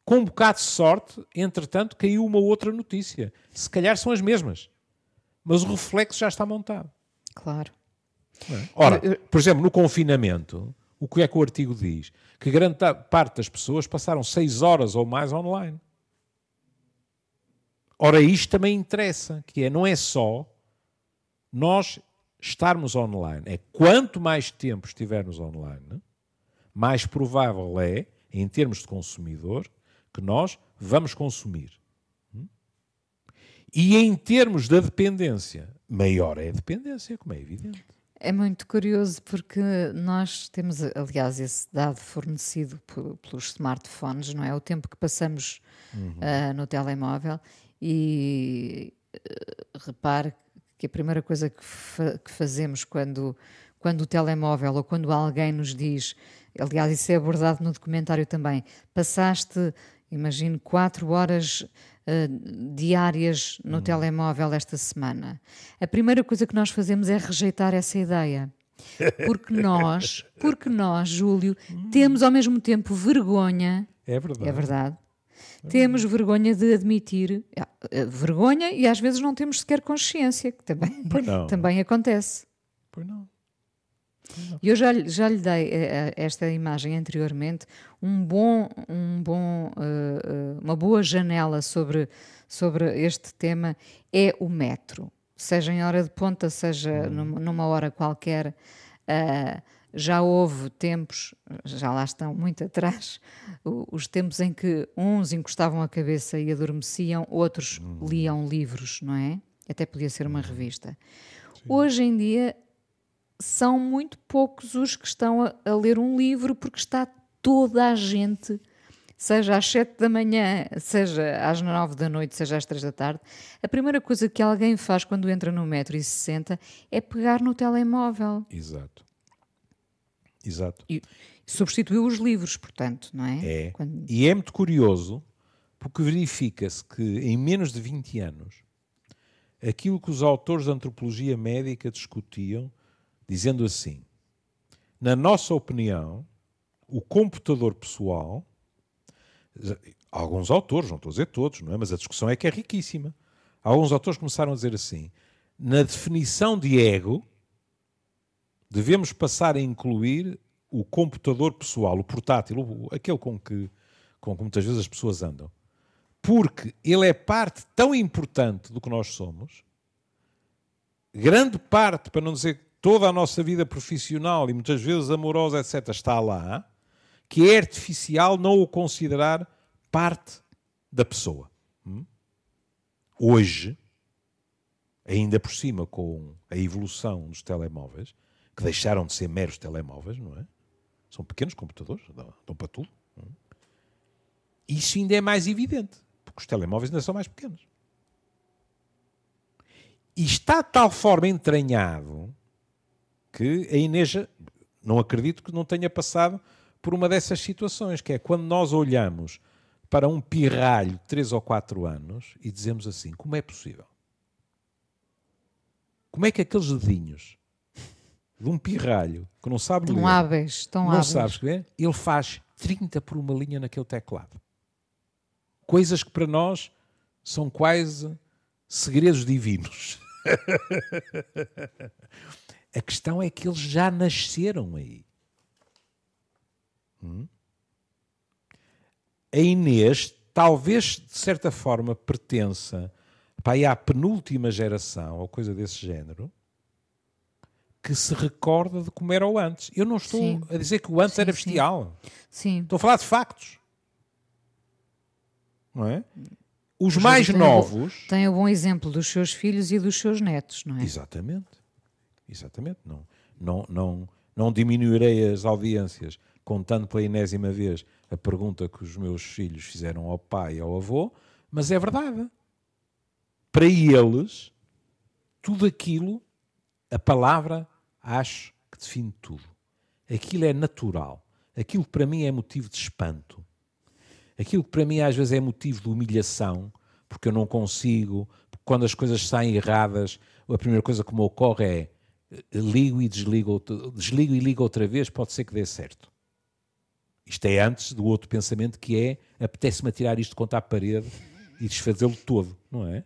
[0.03, 3.33] Com um bocado de sorte, entretanto, caiu uma outra notícia.
[3.51, 4.69] Se calhar são as mesmas,
[5.43, 6.89] mas o reflexo já está montado.
[7.33, 7.71] Claro.
[8.51, 8.69] É?
[8.75, 12.11] Ora, por exemplo, no confinamento, o que é que o artigo diz?
[12.39, 12.77] Que grande
[13.09, 15.79] parte das pessoas passaram seis horas ou mais online.
[17.97, 20.45] Ora, isto também interessa, que é, não é só
[21.51, 21.99] nós
[22.39, 26.01] estarmos online, é quanto mais tempo estivermos online,
[26.73, 29.67] mais provável é, em termos de consumidor,
[30.13, 31.71] que nós vamos consumir.
[33.73, 37.85] E em termos da dependência, maior é a dependência, como é evidente.
[38.17, 39.61] É muito curioso porque
[39.93, 42.81] nós temos, aliás, esse dado fornecido
[43.21, 44.55] pelos smartphones, não é?
[44.55, 45.59] O tempo que passamos
[45.93, 46.11] uhum.
[46.11, 47.37] uh, no telemóvel
[47.81, 50.33] e uh, repare
[50.77, 53.35] que a primeira coisa que, fa que, fazemos quando,
[53.79, 56.15] quando o telemóvel ou quando alguém nos diz,
[56.59, 59.73] aliás, isso é abordado no documentário também, passaste,
[60.11, 63.81] imagino, quatro horas uh, diárias no hum.
[63.81, 65.39] telemóvel esta semana.
[65.79, 68.51] A primeira coisa que nós fazemos é rejeitar essa ideia.
[69.25, 71.89] Porque nós, porque nós, Júlio, hum.
[71.89, 73.87] temos ao mesmo tempo vergonha.
[74.05, 74.49] É verdade.
[74.49, 74.97] É verdade
[75.69, 81.03] temos vergonha de admitir uh, vergonha e às vezes não temos sequer consciência, que também,
[81.47, 82.45] também acontece.
[82.91, 83.27] Pois não.
[84.61, 87.65] E eu já, já lhe dei uh, esta imagem anteriormente,
[88.01, 89.71] um bom, um bom
[90.61, 92.09] uma boa janela sobre,
[92.47, 93.75] sobre este tema
[94.11, 95.11] é o metro.
[95.35, 98.55] Seja em hora de ponta, seja numa, numa hora qualquer.
[99.95, 103.19] Já houve tempos, já lá estão muito atrás,
[103.63, 109.39] os tempos em que uns encostavam a cabeça e adormeciam, outros liam livros, não é?
[109.69, 110.97] Até podia ser uma revista.
[111.55, 111.63] Sim.
[111.67, 112.55] Hoje em dia
[113.39, 117.07] são muito poucos os que estão a, a, ler um livro porque está
[117.41, 118.59] toda a gente,
[119.17, 123.19] seja às sete da manhã, seja às nove da noite, seja às três da tarde.
[123.61, 126.59] A primeira coisa que alguém faz quando entra no metro e se senta
[126.91, 128.45] é pegar no telemóvel.
[128.49, 129.03] Exato.
[130.45, 130.85] Exato.
[130.89, 131.01] E
[131.45, 133.45] substituiu os livros, portanto, não é?
[133.45, 133.71] É.
[133.71, 134.05] Quando...
[134.09, 135.23] E é muito curioso,
[135.79, 138.55] porque verifica-se que em menos de 20 anos,
[139.61, 142.71] aquilo que os autores de antropologia médica discutiam,
[143.27, 144.03] dizendo assim:
[144.99, 146.25] na nossa opinião,
[146.87, 148.45] o computador pessoal,
[150.11, 151.77] alguns autores, não estou a dizer todos, não é?
[151.77, 153.13] mas a discussão é que é riquíssima.
[153.63, 155.11] Alguns autores começaram a dizer assim:
[155.57, 157.27] na definição de ego,
[158.75, 160.37] devemos passar a incluir
[160.69, 163.71] o computador pessoal, o portátil, o, aquele com que,
[164.19, 165.49] com que muitas vezes as pessoas andam.
[166.21, 169.63] Porque ele é parte tão importante do que nós somos,
[171.13, 175.87] grande parte, para não dizer toda a nossa vida profissional e muitas vezes amorosa, etc.,
[175.89, 176.69] está lá,
[177.29, 179.47] que é artificial não o considerar
[179.89, 180.41] parte
[180.91, 181.49] da pessoa.
[181.87, 182.05] Hum?
[183.17, 183.77] Hoje,
[185.05, 188.13] ainda por cima com a evolução dos telemóveis,
[188.55, 190.45] que deixaram de ser meros telemóveis, não é?
[191.09, 192.89] São pequenos computadores, dão, para tudo.
[193.17, 193.23] É?
[194.67, 197.67] Isso ainda é mais evidente, porque os telemóveis ainda são mais pequenos.
[200.15, 202.33] E está de tal forma entranhado
[203.31, 204.15] que a Inês,
[204.81, 206.39] não acredito que não tenha passado
[206.81, 209.41] por uma dessas situações, que é quando nós olhamos
[209.89, 213.85] para um pirralho de 3 ou 4 anos e dizemos assim: como é possível?
[216.11, 217.37] Como é que aqueles dedinhos
[218.39, 221.07] de um pirralho que não sabe tão ler, hábeis, tão não hábeis.
[221.07, 224.39] sabe escrever, ele faz 30 por uma linha naquele teclado.
[225.65, 226.71] Coisas que para nós
[227.23, 228.17] são quase
[228.67, 229.99] segredos divinos.
[232.75, 235.05] A questão é que eles já nasceram aí.
[237.01, 237.25] Hum?
[239.31, 242.91] A Inês, talvez de certa forma, pertença
[243.41, 246.31] para à penúltima geração, ou coisa desse género,
[247.85, 249.69] que se recorda de como era o antes.
[249.75, 250.41] Eu não estou sim.
[250.49, 251.95] a dizer que o antes sim, era bestial.
[252.31, 252.61] Sim.
[252.63, 253.59] Estou a falar de factos.
[255.71, 256.03] Não é?
[256.79, 258.07] Os mais novos.
[258.07, 260.83] Tem o bom exemplo dos seus filhos e dos seus netos, não é?
[260.83, 261.45] Exatamente.
[262.27, 262.79] Exatamente.
[262.83, 263.05] Não,
[263.39, 269.21] não, não, não diminuirei as audiências contando pela enésima vez a pergunta que os meus
[269.21, 271.13] filhos fizeram ao pai e ao avô,
[271.51, 272.27] mas é verdade.
[273.51, 274.51] Para eles,
[275.39, 276.19] tudo aquilo,
[276.89, 277.67] a palavra
[278.05, 279.43] acho que define tudo.
[280.09, 281.25] Aquilo é natural.
[281.55, 283.43] Aquilo que para mim é motivo de espanto.
[284.37, 286.71] Aquilo que para mim às vezes é motivo de humilhação,
[287.09, 288.29] porque eu não consigo,
[288.63, 291.91] quando as coisas saem erradas, a primeira coisa que me ocorre é
[292.31, 293.63] eh, ligo e desligo,
[293.95, 296.11] desligo e ligo outra vez, pode ser que dê certo.
[297.25, 301.09] Isto é antes do outro pensamento que é apetece-me atirar isto contra a parede
[301.59, 303.03] e desfazê-lo todo, não é?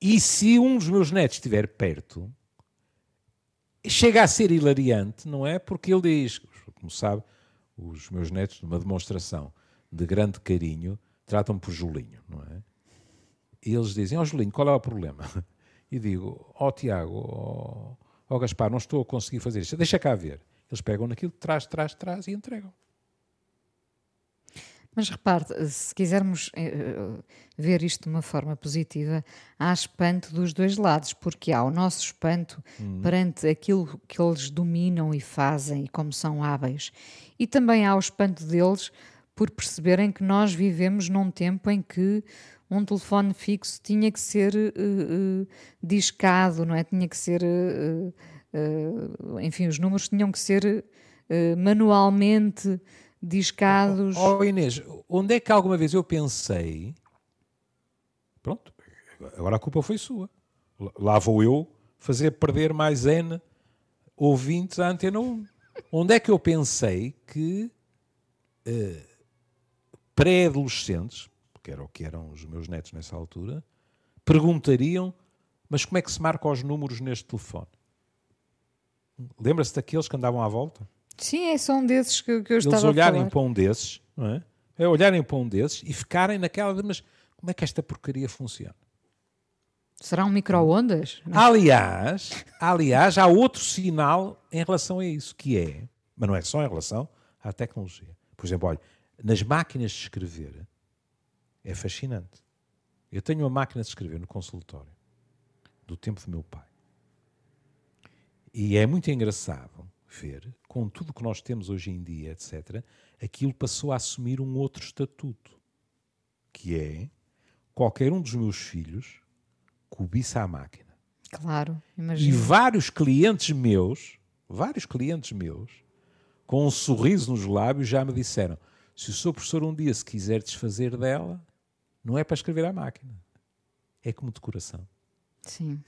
[0.00, 2.30] E se um dos meus netos estiver perto,
[3.86, 5.58] chega a ser hilariante, não é?
[5.58, 6.40] Porque ele diz,
[6.74, 7.22] como sabe,
[7.76, 9.52] os meus netos, numa demonstração
[9.90, 12.62] de grande carinho, tratam-me por Julinho, não é?
[13.64, 15.24] E eles dizem, ó oh, Julinho, qual é o problema?
[15.90, 17.96] E digo, ó oh, Tiago, ó
[18.30, 20.40] oh, oh, Gaspar, não estou a conseguir fazer isto, deixa cá ver.
[20.70, 22.72] Eles pegam naquilo, traz, traz, traz e entregam.
[24.94, 26.94] Mas repare, se quisermos eh,
[27.56, 29.24] ver isto de uma forma positiva,
[29.58, 33.00] há espanto dos dois lados, porque há o nosso espanto uhum.
[33.00, 36.92] perante aquilo que eles dominam e fazem e como são hábeis,
[37.38, 38.92] e também há o espanto deles
[39.34, 42.22] por perceberem que nós vivemos num tempo em que
[42.70, 45.46] um telefone fixo tinha que ser uh, uh,
[45.82, 46.84] discado, não é?
[46.84, 50.84] Tinha que ser, uh, enfim, os números tinham que ser
[51.56, 52.78] manualmente
[53.22, 54.16] discados.
[54.16, 56.94] Oh, Inês, onde é que alguma vez eu pensei.
[58.42, 58.74] Pronto,
[59.36, 60.28] agora a culpa foi sua.
[60.98, 63.40] Lá vou eu fazer perder mais N
[64.16, 65.46] ouvintes à antena 1.
[65.92, 67.70] onde é que eu pensei que
[68.66, 69.08] uh,
[70.14, 71.30] pré-adolescentes,
[71.62, 73.62] que era o que eram os meus netos nessa altura,
[74.24, 75.14] perguntariam:
[75.68, 77.68] mas como é que se marca os números neste telefone?
[79.40, 80.88] Lembra-se daqueles que andavam à volta?
[81.22, 83.30] Sim, é só um desses que, que eu Eles estava olharem a falar.
[83.30, 84.44] para um desses, não é?
[84.76, 87.04] É olharem para um desses e ficarem naquela de, mas
[87.36, 88.74] como é que esta porcaria funciona?
[90.00, 91.22] Será um micro-ondas?
[91.30, 95.84] Aliás, aliás, há outro sinal em relação a isso, que é,
[96.16, 97.08] mas não é só em relação
[97.40, 98.16] à tecnologia.
[98.36, 98.80] Por exemplo, olha,
[99.22, 100.66] nas máquinas de escrever
[101.62, 102.42] é fascinante.
[103.12, 104.90] Eu tenho uma máquina de escrever no consultório
[105.86, 106.66] do tempo do meu pai.
[108.52, 112.84] E é muito engraçado ver, com tudo que nós temos hoje em dia, etc.,
[113.22, 115.58] aquilo passou a assumir um outro estatuto,
[116.52, 117.10] que é
[117.74, 119.20] qualquer um dos meus filhos
[119.88, 120.92] cobiça a máquina.
[121.30, 122.34] Claro, imagino.
[122.34, 125.70] E vários clientes meus, vários clientes meus,
[126.46, 128.58] com um sorriso nos lábios, já me disseram:
[128.94, 131.42] se o seu professor um dia se quiser desfazer dela,
[132.04, 133.14] não é para escrever à máquina,
[134.02, 134.86] é como decoração.
[135.42, 135.82] Sim.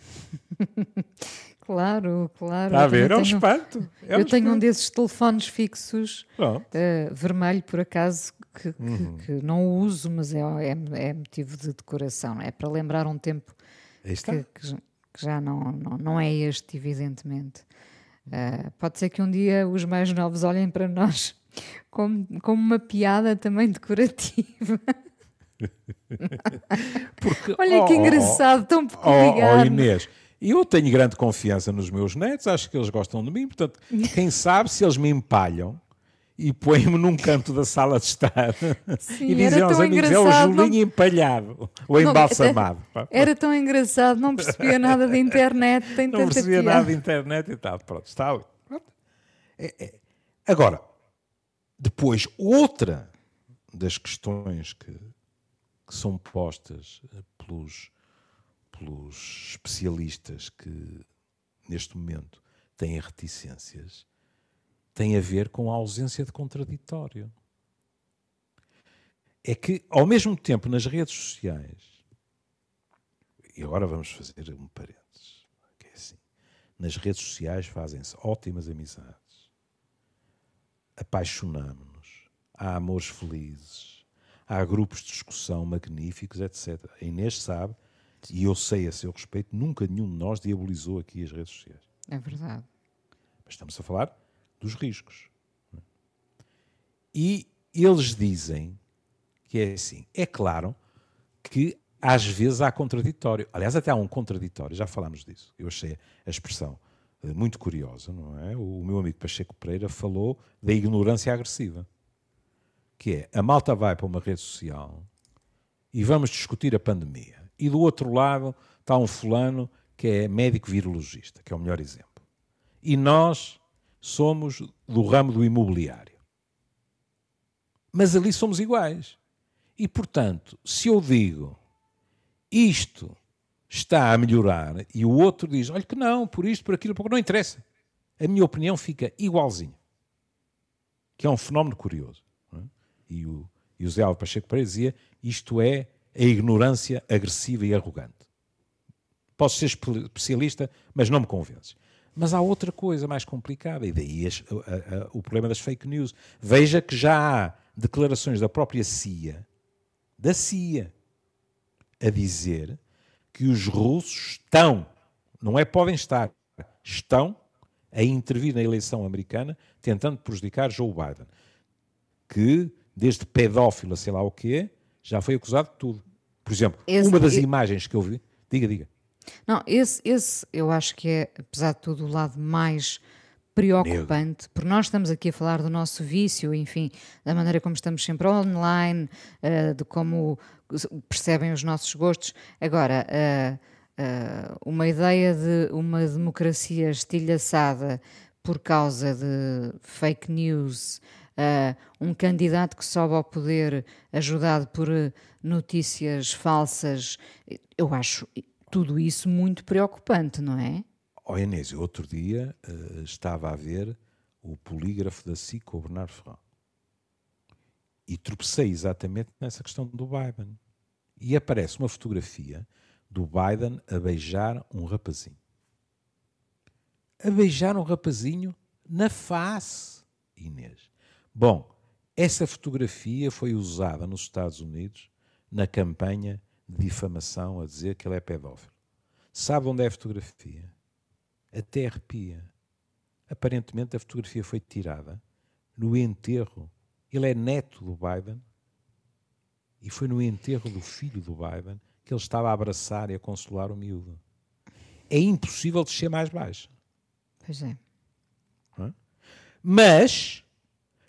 [1.65, 2.75] claro, claro.
[2.75, 3.11] Está a ver?
[3.11, 3.91] É um espanto.
[4.07, 9.17] É um eu tenho um desses telefones fixos, uh, vermelho por acaso, que, uhum.
[9.19, 12.41] que, não uso, mas é, é, é, motivo de decoração.
[12.41, 13.55] É para lembrar um tempo
[14.03, 14.77] que, que,
[15.19, 17.63] já não, não, não é este, evidentemente.
[18.27, 21.35] Uh, pode ser que um dia os mais novos olhem para nós
[21.91, 24.81] como, como uma piada também decorativa.
[27.21, 29.59] Porque, Olha oh, que engraçado, oh, tão peculiar.
[29.59, 30.09] Oh, oh, Inês,
[30.51, 33.79] eu tenho grande confiança nos meus netos, acho que eles gostam de mim, portanto,
[34.15, 35.81] quem sabe se eles me empalham
[36.37, 38.55] e põem-me num canto da sala de estar
[38.99, 40.75] Sim, e dizem aos amigos, é o Julinho não...
[40.75, 42.81] empalhado, ou embalsamado.
[42.95, 46.79] Era, era, tão engraçado, não percebia nada de internet, tem Não percebia piada.
[46.79, 48.45] nada de internet e tal, pronto, está ali.
[49.59, 49.95] É, é.
[50.47, 50.81] Agora,
[51.79, 53.09] depois, outra
[53.73, 54.93] das questões que,
[55.87, 57.91] que são postas eh, pelos,
[58.79, 61.05] pelos especialistas que
[61.69, 62.43] neste momento
[62.77, 64.07] têm reticências
[64.95, 67.31] tem a ver com a ausência de contraditório.
[69.43, 72.05] É que, ao mesmo tempo, nas redes sociais,
[73.57, 75.47] e agora vamos fazer um parênteses,
[75.79, 76.17] que é assim,
[76.79, 79.51] nas redes sociais fazem-se ótimas amizades,
[80.97, 84.07] apaixonamos-nos, há amores felizes,
[84.47, 86.91] há grupos de discussão magníficos, etc.
[87.01, 87.77] A Inês sabe,
[88.31, 91.81] e eu sei a seu respeito, nunca nenhum de nós diabolizou aqui as redes sociais.
[92.09, 92.65] É verdade.
[93.45, 94.17] Mas estamos a falar
[94.61, 95.29] dos riscos.
[97.15, 98.79] E eles dizem
[99.45, 100.07] que é assim.
[100.13, 100.75] É claro
[101.43, 103.49] que às vezes há contraditório.
[103.53, 105.53] Aliás, até há um contraditório, já falámos disso.
[105.59, 106.79] Eu achei a expressão
[107.23, 108.57] eh, muito curiosa, não é?
[108.57, 111.87] O meu amigo Pacheco Pereira falou da ignorância agressiva
[112.99, 115.03] que é a malta vai para uma rede social
[115.93, 117.44] e vamos discutir a pandemia.
[117.59, 121.81] E do outro lado está um fulano que é médico virologista, que é o melhor
[121.81, 122.23] exemplo.
[122.83, 123.61] E nós
[124.01, 126.19] somos do ramo do imobiliário.
[127.93, 129.17] Mas ali somos iguais.
[129.79, 131.59] E, portanto, se eu digo
[132.51, 133.17] isto
[133.69, 137.11] está a melhorar e o outro diz, olha que não, por isto, por aquilo, porque
[137.11, 137.65] não interessa.
[138.21, 139.79] A minha opinião fica igualzinha.
[141.17, 142.25] Que é um fenómeno curioso
[143.09, 147.75] e o, e o Zé Alves Pacheco Pereira dizia isto é a ignorância agressiva e
[147.75, 148.13] arrogante.
[149.37, 151.77] Posso ser especialista, mas não me convences.
[152.15, 156.15] Mas há outra coisa mais complicada, e daí a, a, o problema das fake news.
[156.41, 159.45] Veja que já há declarações da própria CIA,
[160.17, 160.93] da CIA,
[162.01, 162.79] a dizer
[163.33, 164.87] que os russos estão,
[165.43, 166.31] não é podem estar,
[166.83, 167.37] estão
[167.91, 171.27] a intervir na eleição americana tentando prejudicar Joe Biden.
[172.29, 174.71] Que desde pedófilo a sei lá o quê,
[175.05, 176.03] já foi acusado de tudo.
[176.43, 177.43] Por exemplo, esse, uma das eu...
[177.43, 178.21] imagens que eu vi.
[178.51, 178.89] Diga, diga.
[179.47, 183.01] Não, esse, esse eu acho que é, apesar de tudo, o lado mais
[183.55, 184.51] preocupante, Negro.
[184.53, 186.91] porque nós estamos aqui a falar do nosso vício, enfim,
[187.25, 189.09] da maneira como estamos sempre online,
[189.43, 190.39] uh, de como
[191.09, 192.35] percebem os nossos gostos.
[192.61, 193.59] Agora, uh,
[194.03, 198.01] uh, uma ideia de uma democracia estilhaçada
[198.43, 201.01] por causa de fake news,
[201.39, 205.13] uh, um candidato que sobe ao poder ajudado por uh,
[205.43, 207.19] notícias falsas,
[207.77, 208.27] eu acho
[208.71, 210.85] tudo isso muito preocupante, não é?
[211.25, 213.97] Ó oh, Inês, outro dia uh, estava a ver
[214.43, 216.39] o polígrafo da SIC com o Bernardo Ferrão.
[218.07, 220.59] E tropecei exatamente nessa questão do Biden.
[221.19, 222.67] E aparece uma fotografia
[223.11, 225.39] do Biden a beijar um rapazinho.
[227.23, 228.55] A beijar um rapazinho
[228.87, 230.05] na face,
[230.37, 230.91] Inês.
[231.35, 231.69] Bom,
[232.17, 235.11] essa fotografia foi usada nos Estados Unidos
[235.51, 238.73] na campanha de difamação a dizer que ele é pedófilo.
[239.33, 240.71] Sabe onde é a fotografia?
[241.53, 242.49] Até arrepia.
[243.29, 245.21] Aparentemente a fotografia foi tirada
[245.77, 246.71] no enterro.
[247.13, 248.43] Ele é neto do Biden
[249.81, 253.19] E foi no enterro do filho do Biden que ele estava a abraçar e a
[253.19, 254.19] consolar o miúdo.
[255.09, 256.71] É impossível descer mais baixo.
[257.45, 257.77] Pois é.
[259.67, 260.44] Mas,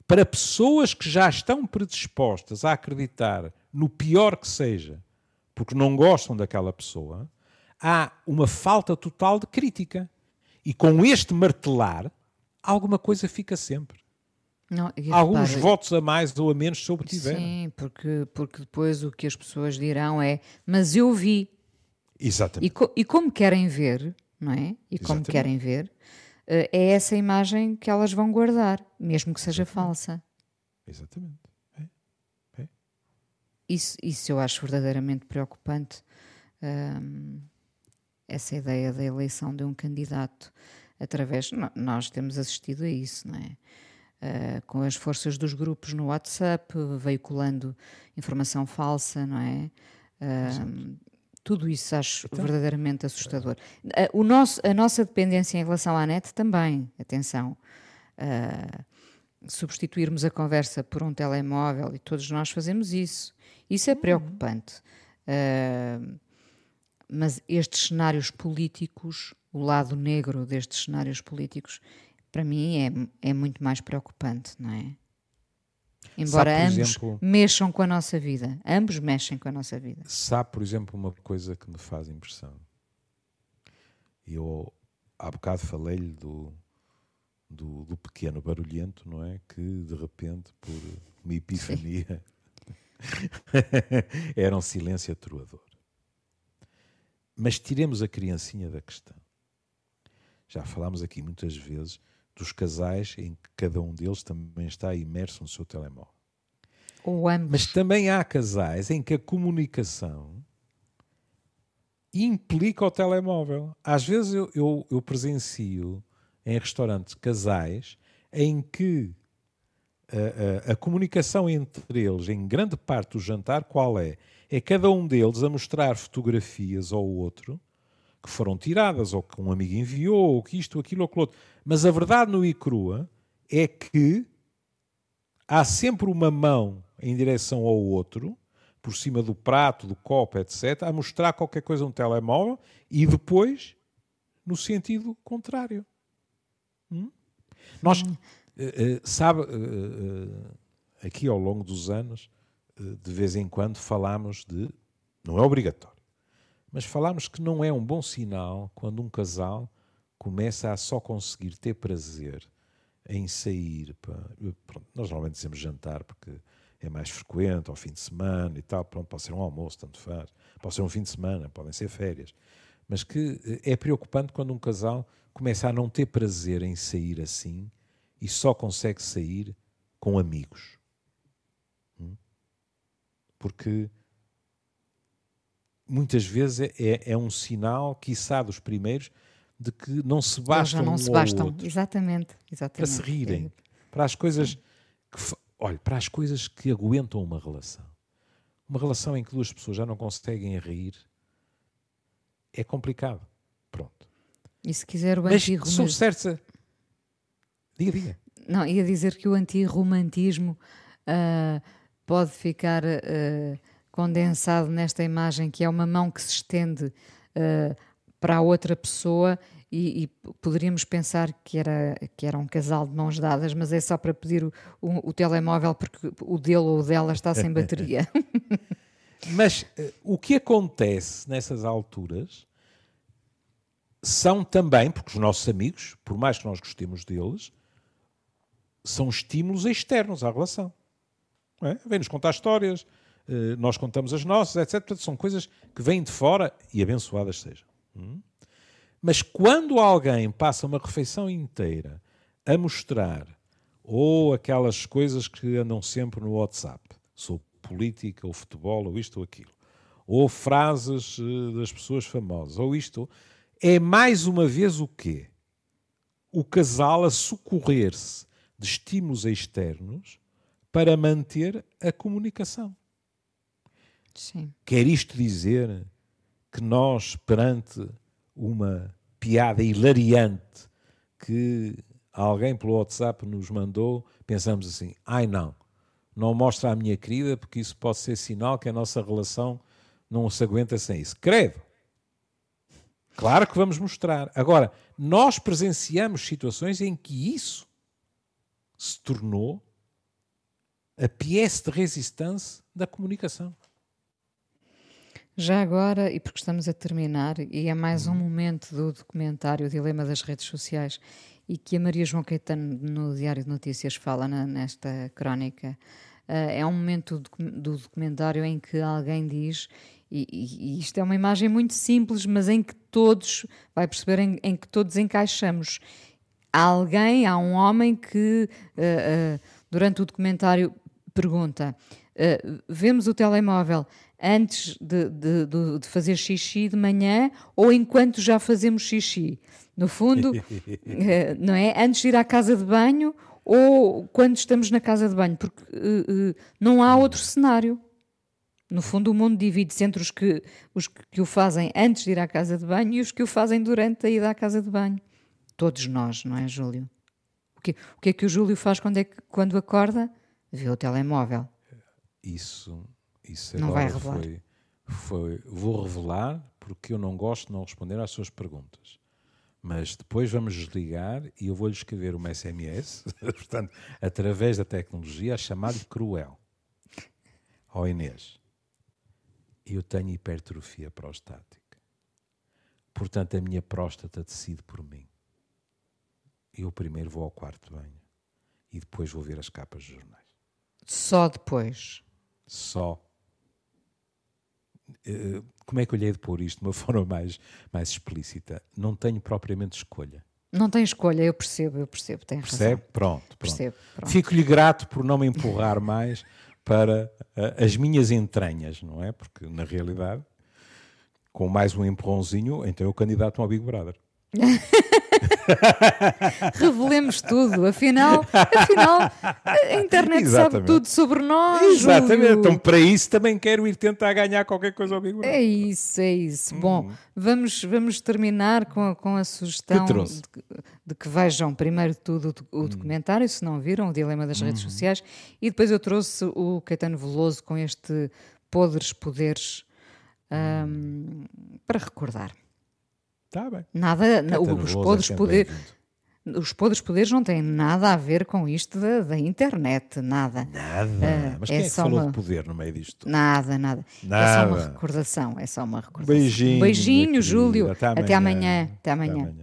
[0.08, 5.04] para pessoas que já estão predispostas a acreditar no pior que seja,
[5.54, 7.30] porque não gostam daquela pessoa,
[7.82, 10.10] há uma falta total de crítica.
[10.64, 12.12] E com este martelar,
[12.62, 14.00] alguma coisa fica sempre.
[14.70, 17.38] Não, Alguns votos a mais ou a menos se obtiver.
[17.38, 21.50] Sim, porque, porque depois o que as pessoas dirão é mas eu vi.
[22.20, 22.66] Exatamente.
[22.66, 24.76] E, co e como querem ver, não é?
[24.90, 25.32] E como Exatamente.
[25.32, 25.92] querem ver,
[26.48, 30.22] é essa imagem que elas vão guardar, mesmo que seja falsa.
[30.88, 31.40] Exatamente.
[31.80, 32.62] É.
[32.62, 32.68] É.
[33.68, 36.04] Isso, isso eu acho verdadeiramente preocupante.
[36.62, 37.42] Um,
[38.28, 40.52] essa ideia da eleição de um candidato
[41.00, 41.52] através.
[41.76, 43.58] Nós temos assistido a isso, não é?
[44.22, 47.76] Uh, com as forças dos grupos no WhatsApp, veiculando
[48.18, 49.70] informação falsa, não é?
[50.22, 50.98] Uh,
[51.46, 53.56] tudo isso acho então, verdadeiramente assustador.
[53.86, 53.90] Uh,
[54.20, 57.56] o nosso, a nossa dependência em relação à net também, atenção.
[59.48, 63.32] substituirmos a conversa por um telemóvel e todos nós fazemos isso.
[63.70, 64.02] Isso é uhum.
[64.02, 64.82] preocupante.
[67.08, 71.80] mas estes cenários políticos, o lado negro destes cenários políticos,
[72.32, 75.05] para mim é, é muito mais preocupante, não é?
[76.18, 78.60] Embora sabe, ambos exemplo, mexam com a nossa vida.
[78.66, 80.02] Ambos mexem com a nossa vida.
[80.06, 82.54] Sabe, por exemplo, uma coisa que me faz impressão.
[84.26, 84.74] Eu
[85.20, 86.54] há bocado falei-lhe do,
[87.50, 89.40] do, do, pequeno barulhento, não é?
[89.48, 90.82] Que de repente, por
[91.24, 92.24] uma epifania,
[94.36, 95.64] era um silêncio atroador.
[97.36, 99.16] Mas tiremos a criancinha da questão.
[100.48, 102.00] Já falámos aqui muitas vezes
[102.36, 106.14] dos casais em que cada um deles também está imerso no seu telemóvel.
[107.04, 107.52] Ou ambos.
[107.52, 110.44] Mas também há casais em que a comunicação
[112.14, 113.76] implica o telemóvel.
[113.84, 116.04] Às vezes eu, eu, eu presencio
[116.46, 117.98] em restaurantes casais
[118.32, 119.14] em que
[120.12, 124.18] a, a, a, comunicação entre eles, em grande parte do jantar, qual é?
[124.50, 127.60] É cada um deles a mostrar fotografias ao outro
[128.26, 131.40] que foram tiradas, ou que um amigo enviou, ou que isto, aquilo, ou aquilo outro.
[131.64, 133.08] Mas a verdade no e crua
[133.50, 134.26] é que
[135.48, 138.36] há sempre uma mão em direção ao outro,
[138.82, 142.60] por cima do prato, do copo, etc., a mostrar qualquer coisa no telemóvel
[142.90, 143.76] e depois
[144.44, 145.86] no sentido contrário.
[146.92, 147.12] Hum?
[147.82, 150.56] Nós, uh, uh, sabe, uh,
[151.04, 152.30] aqui ao longo dos anos,
[152.78, 154.70] de vez em quando falamos de.
[155.24, 155.95] Não é obrigatório
[156.76, 159.72] mas falámos que não é um bom sinal quando um casal
[160.18, 162.46] começa a só conseguir ter prazer
[163.08, 163.96] em sair.
[164.02, 164.20] Para,
[164.68, 166.38] pronto, nós normalmente dizemos jantar porque
[166.82, 168.84] é mais frequente, ao fim de semana e tal.
[168.84, 170.30] Pronto, pode ser um almoço, tanto faz.
[170.62, 172.36] Pode ser um fim de semana, podem ser férias.
[172.90, 177.22] Mas que eh, é preocupante quando um casal começa a não ter prazer em sair
[177.22, 177.72] assim
[178.20, 179.56] e só consegue sair
[179.98, 180.78] com amigos.
[181.98, 182.18] Hum?
[183.40, 183.90] Porque
[185.88, 189.12] muitas vezes é, é, é um sinal, quiçá dos primeiros,
[189.60, 192.78] de que não se bastam Eles não um se bastam, outro, exatamente, exatamente.
[192.78, 193.46] Para se rirem.
[193.46, 193.64] É.
[193.90, 197.86] Para as coisas que, olha, para as coisas que aguentam uma relação.
[198.68, 200.96] Uma relação em que duas pessoas já não conseguem rir
[202.52, 203.26] é complicado.
[203.72, 204.10] Pronto.
[204.64, 205.72] E se quiser o antirromantismo...
[205.72, 206.42] Sob certa...
[207.78, 208.20] Diga, diga.
[208.48, 210.58] Não, ia dizer que o antirromantismo
[211.08, 211.62] uh,
[212.06, 212.84] pode ficar...
[212.84, 213.60] Uh,
[213.96, 217.74] condensado nesta imagem, que é uma mão que se estende uh,
[218.20, 219.40] para a outra pessoa
[219.72, 220.08] e, e,
[220.42, 224.14] poderíamos pensar que era, que era um casal de mãos dadas, mas é só para
[224.14, 228.06] pedir o, o, o telemóvel porque o dele ou o dela está sem bateria.
[229.32, 232.46] mas uh, o que acontece nessas alturas
[234.04, 237.50] são também, porque os nossos amigos, por mais que nós gostemos deles,
[238.84, 240.74] são estímulos externos à relação.
[241.62, 241.76] É?
[241.86, 242.86] Vêm-nos contar histórias,
[243.58, 244.82] nós contamos as nossas, etc.
[244.82, 247.68] Portanto, são coisas que vêm de fora e abençoadas sejam.
[247.96, 248.22] Hum?
[249.02, 252.02] Mas quando alguém passa uma refeição inteira
[252.46, 253.28] a mostrar
[253.84, 256.82] ou aquelas coisas que andam sempre no WhatsApp,
[257.14, 259.52] sobre política, ou futebol, ou isto ou aquilo,
[260.08, 263.10] ou frases eh, das pessoas famosas, ou isto,
[263.62, 265.28] é mais uma vez o quê?
[266.32, 268.26] O casal a socorrer-se
[268.58, 270.20] de estímulos externos
[270.72, 272.76] para manter a comunicação.
[274.16, 274.54] Sim.
[274.66, 275.86] Quer isto dizer
[276.52, 277.88] que nós, perante
[278.36, 280.70] uma piada hilariante
[281.20, 281.78] que
[282.12, 285.54] alguém pelo WhatsApp nos mandou, pensamos assim: ai não,
[286.16, 289.60] não mostra à minha querida, porque isso pode ser sinal que a nossa relação
[290.10, 291.16] não se aguenta sem isso.
[291.20, 291.62] Credo!
[293.18, 294.32] Claro que vamos mostrar.
[294.36, 297.68] Agora, nós presenciamos situações em que isso
[298.78, 299.62] se tornou
[300.98, 303.56] a pièce de resistência da comunicação.
[305.38, 308.20] Já agora, e porque estamos a terminar, e é mais um uhum.
[308.20, 310.98] momento do documentário O Dilema das Redes Sociais,
[311.48, 315.78] e que a Maria João Caetano no Diário de Notícias fala na, nesta crónica,
[316.30, 319.68] uh, é um momento do, do, documentário em que alguém diz,
[320.10, 324.20] e, e, e, isto é uma imagem muito simples, mas em que todos, vai perceber,
[324.20, 325.82] em, em que todos encaixamos.
[326.54, 330.74] Há alguém, há um homem que uh, uh, durante o documentário
[331.14, 331.76] pergunta:
[332.70, 333.86] vemos o telemóvel
[334.22, 335.46] antes de, de,
[335.80, 339.40] de, fazer xixi de manhã ou enquanto já fazemos xixi.
[339.76, 340.32] No fundo,
[340.86, 341.74] eh, não é?
[341.78, 343.14] Antes de ir à casa de banho
[343.44, 347.80] ou quando estamos na casa de banho, porque uh, uh, não há outro cenário.
[348.68, 350.42] No fundo, o mundo divide-se entre os que,
[350.74, 353.28] os que o fazem antes de ir à casa de banho e os que o
[353.28, 355.00] fazem durante a ida à casa de banho.
[355.56, 356.90] Todos nós, não é, Júlio?
[357.56, 360.12] O que, o que é que o Júlio faz quando, é que, quando acorda?
[360.52, 361.48] Vê o telemóvel.
[362.24, 362.84] Isso
[363.28, 364.22] isso não vai revelar.
[364.22, 364.42] Foi,
[364.88, 369.00] foi, vou revelar porque eu não gosto de não responder às suas perguntas.
[369.62, 375.38] Mas depois vamos desligar e eu vou-lhe escrever uma SMS, portanto, através da tecnologia, a
[375.38, 376.40] chamar-lhe cruel.
[377.74, 378.40] Ó oh Inês,
[379.66, 381.78] eu tenho hipertrofia prostática.
[382.94, 385.08] Portanto, a minha próstata decide por mim.
[386.54, 388.02] Eu primeiro vou ao quarto de banho
[388.72, 390.26] e depois vou ver as capas dos jornais.
[390.86, 392.04] Só depois?
[392.48, 393.05] Só
[395.66, 397.40] como é que eu lhe hei de pôr isto de uma forma mais,
[397.72, 398.62] mais explícita?
[398.78, 400.24] Não tenho propriamente escolha.
[400.52, 402.64] Não tem escolha, eu percebo, eu percebo, tem Percebe?
[402.64, 402.86] razão.
[402.94, 403.38] Pronto, pronto.
[403.38, 404.10] Percebo, pronto.
[404.10, 406.24] Fico-lhe grato por não me empurrar mais
[406.64, 409.12] para uh, as minhas entranhas, não é?
[409.12, 410.24] Porque, na realidade,
[411.34, 413.96] com mais um empurrãozinho, então eu candidato ao Big Brother.
[416.56, 419.12] Revelemos tudo, afinal, afinal
[419.44, 420.54] a internet Exatamente.
[420.54, 421.62] sabe tudo sobre nós.
[421.62, 422.40] Exatamente, Júlio.
[422.40, 426.14] então para isso também quero ir tentar ganhar qualquer coisa ao Big É isso, é
[426.14, 426.56] isso.
[426.56, 426.60] Hum.
[426.60, 430.22] Bom, vamos, vamos terminar com, a, com a sugestão de,
[430.86, 434.64] de, que vejam primeiro tudo o, o documentário, se não viram, o Dilema das Redes
[434.64, 434.70] hum.
[434.70, 435.04] Sociais,
[435.42, 438.10] e depois eu trouxe o Caetano Veloso com este
[438.50, 439.66] Podres Poderes
[440.32, 441.26] um,
[441.68, 442.32] para recordar.
[443.36, 443.66] Está bem.
[443.74, 444.06] Nada,
[444.64, 445.76] os podres é poderes.
[446.26, 450.48] Os podres poderes não têm nada a ver com isto da, da internet, nada.
[450.52, 450.90] Nada.
[450.90, 452.08] Uh, Mas quem é, é que falou uma...
[452.08, 453.08] de poder no meio disto?
[453.08, 454.26] Nada, nada, nada.
[454.26, 455.36] É só uma recordação.
[455.38, 456.16] É só uma recordação.
[456.16, 456.62] Beijinho.
[456.62, 457.70] Beijinho, Júlio.
[457.70, 458.04] Até amanhã.
[458.04, 458.70] Até amanhã.
[458.80, 459.34] Até amanhã.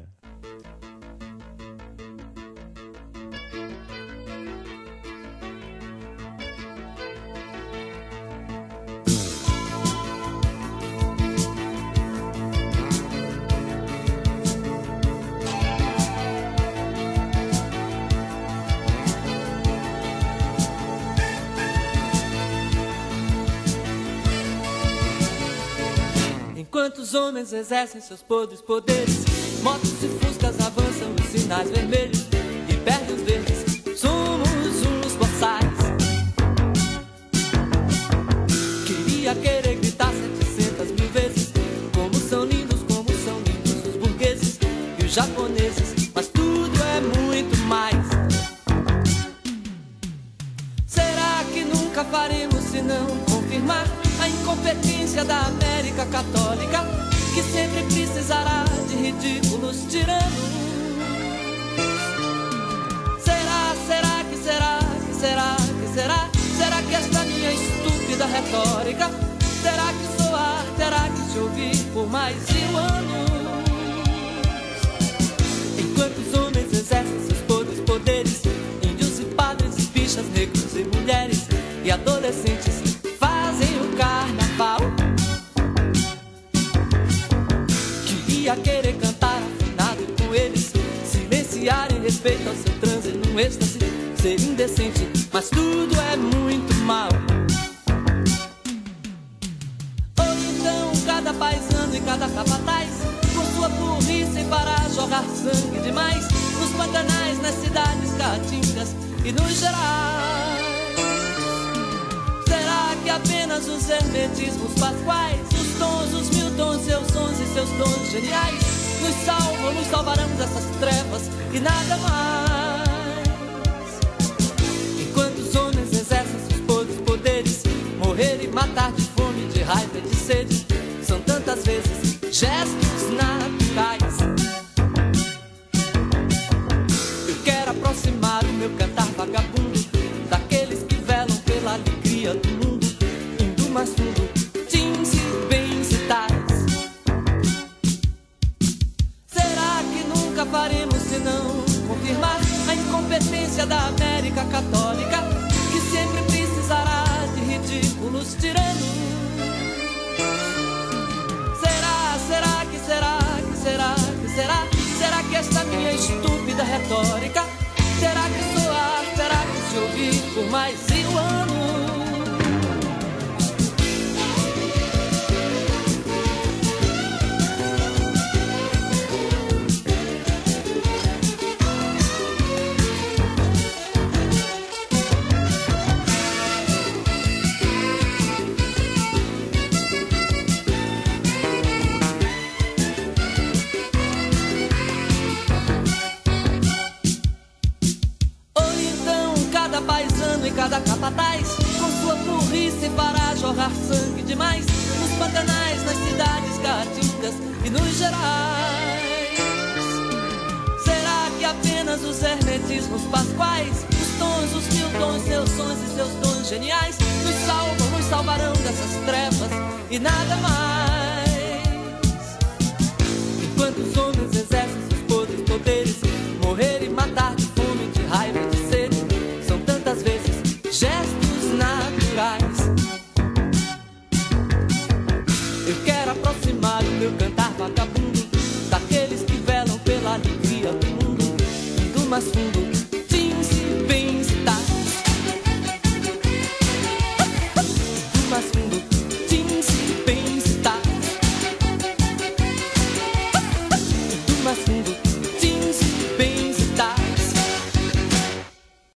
[27.53, 29.25] Exercem seus podres poderes.
[29.63, 32.22] Motos e fuscas avançam os sinais vermelhos
[83.19, 84.81] fazem o carnaval.
[88.43, 90.73] ia querer cantar afinado com eles,
[91.05, 93.79] silenciar em respeito ao seu transe num êxtase,
[94.21, 97.09] ser indecente, mas tudo é muito mal.
[100.19, 102.91] Ou então cada paisano e cada capataz,
[103.33, 106.27] com sua burrice para jogar sangue demais,
[106.59, 110.72] nos pantanais, nas cidades caatingas e nos gerais
[113.03, 118.11] que apenas os hermetismos pasquais, os tons, os mil tons, seus sons e seus dons
[118.11, 118.63] geniais,
[119.01, 121.23] nos salvam, nos salvarão dessas trevas
[121.53, 122.89] e nada mais.
[125.01, 127.63] Enquanto os homens exercem seus poderes,
[127.99, 130.72] morrer e matar de fome, de raiva, de sede
[170.53, 171.42] ouvir por mais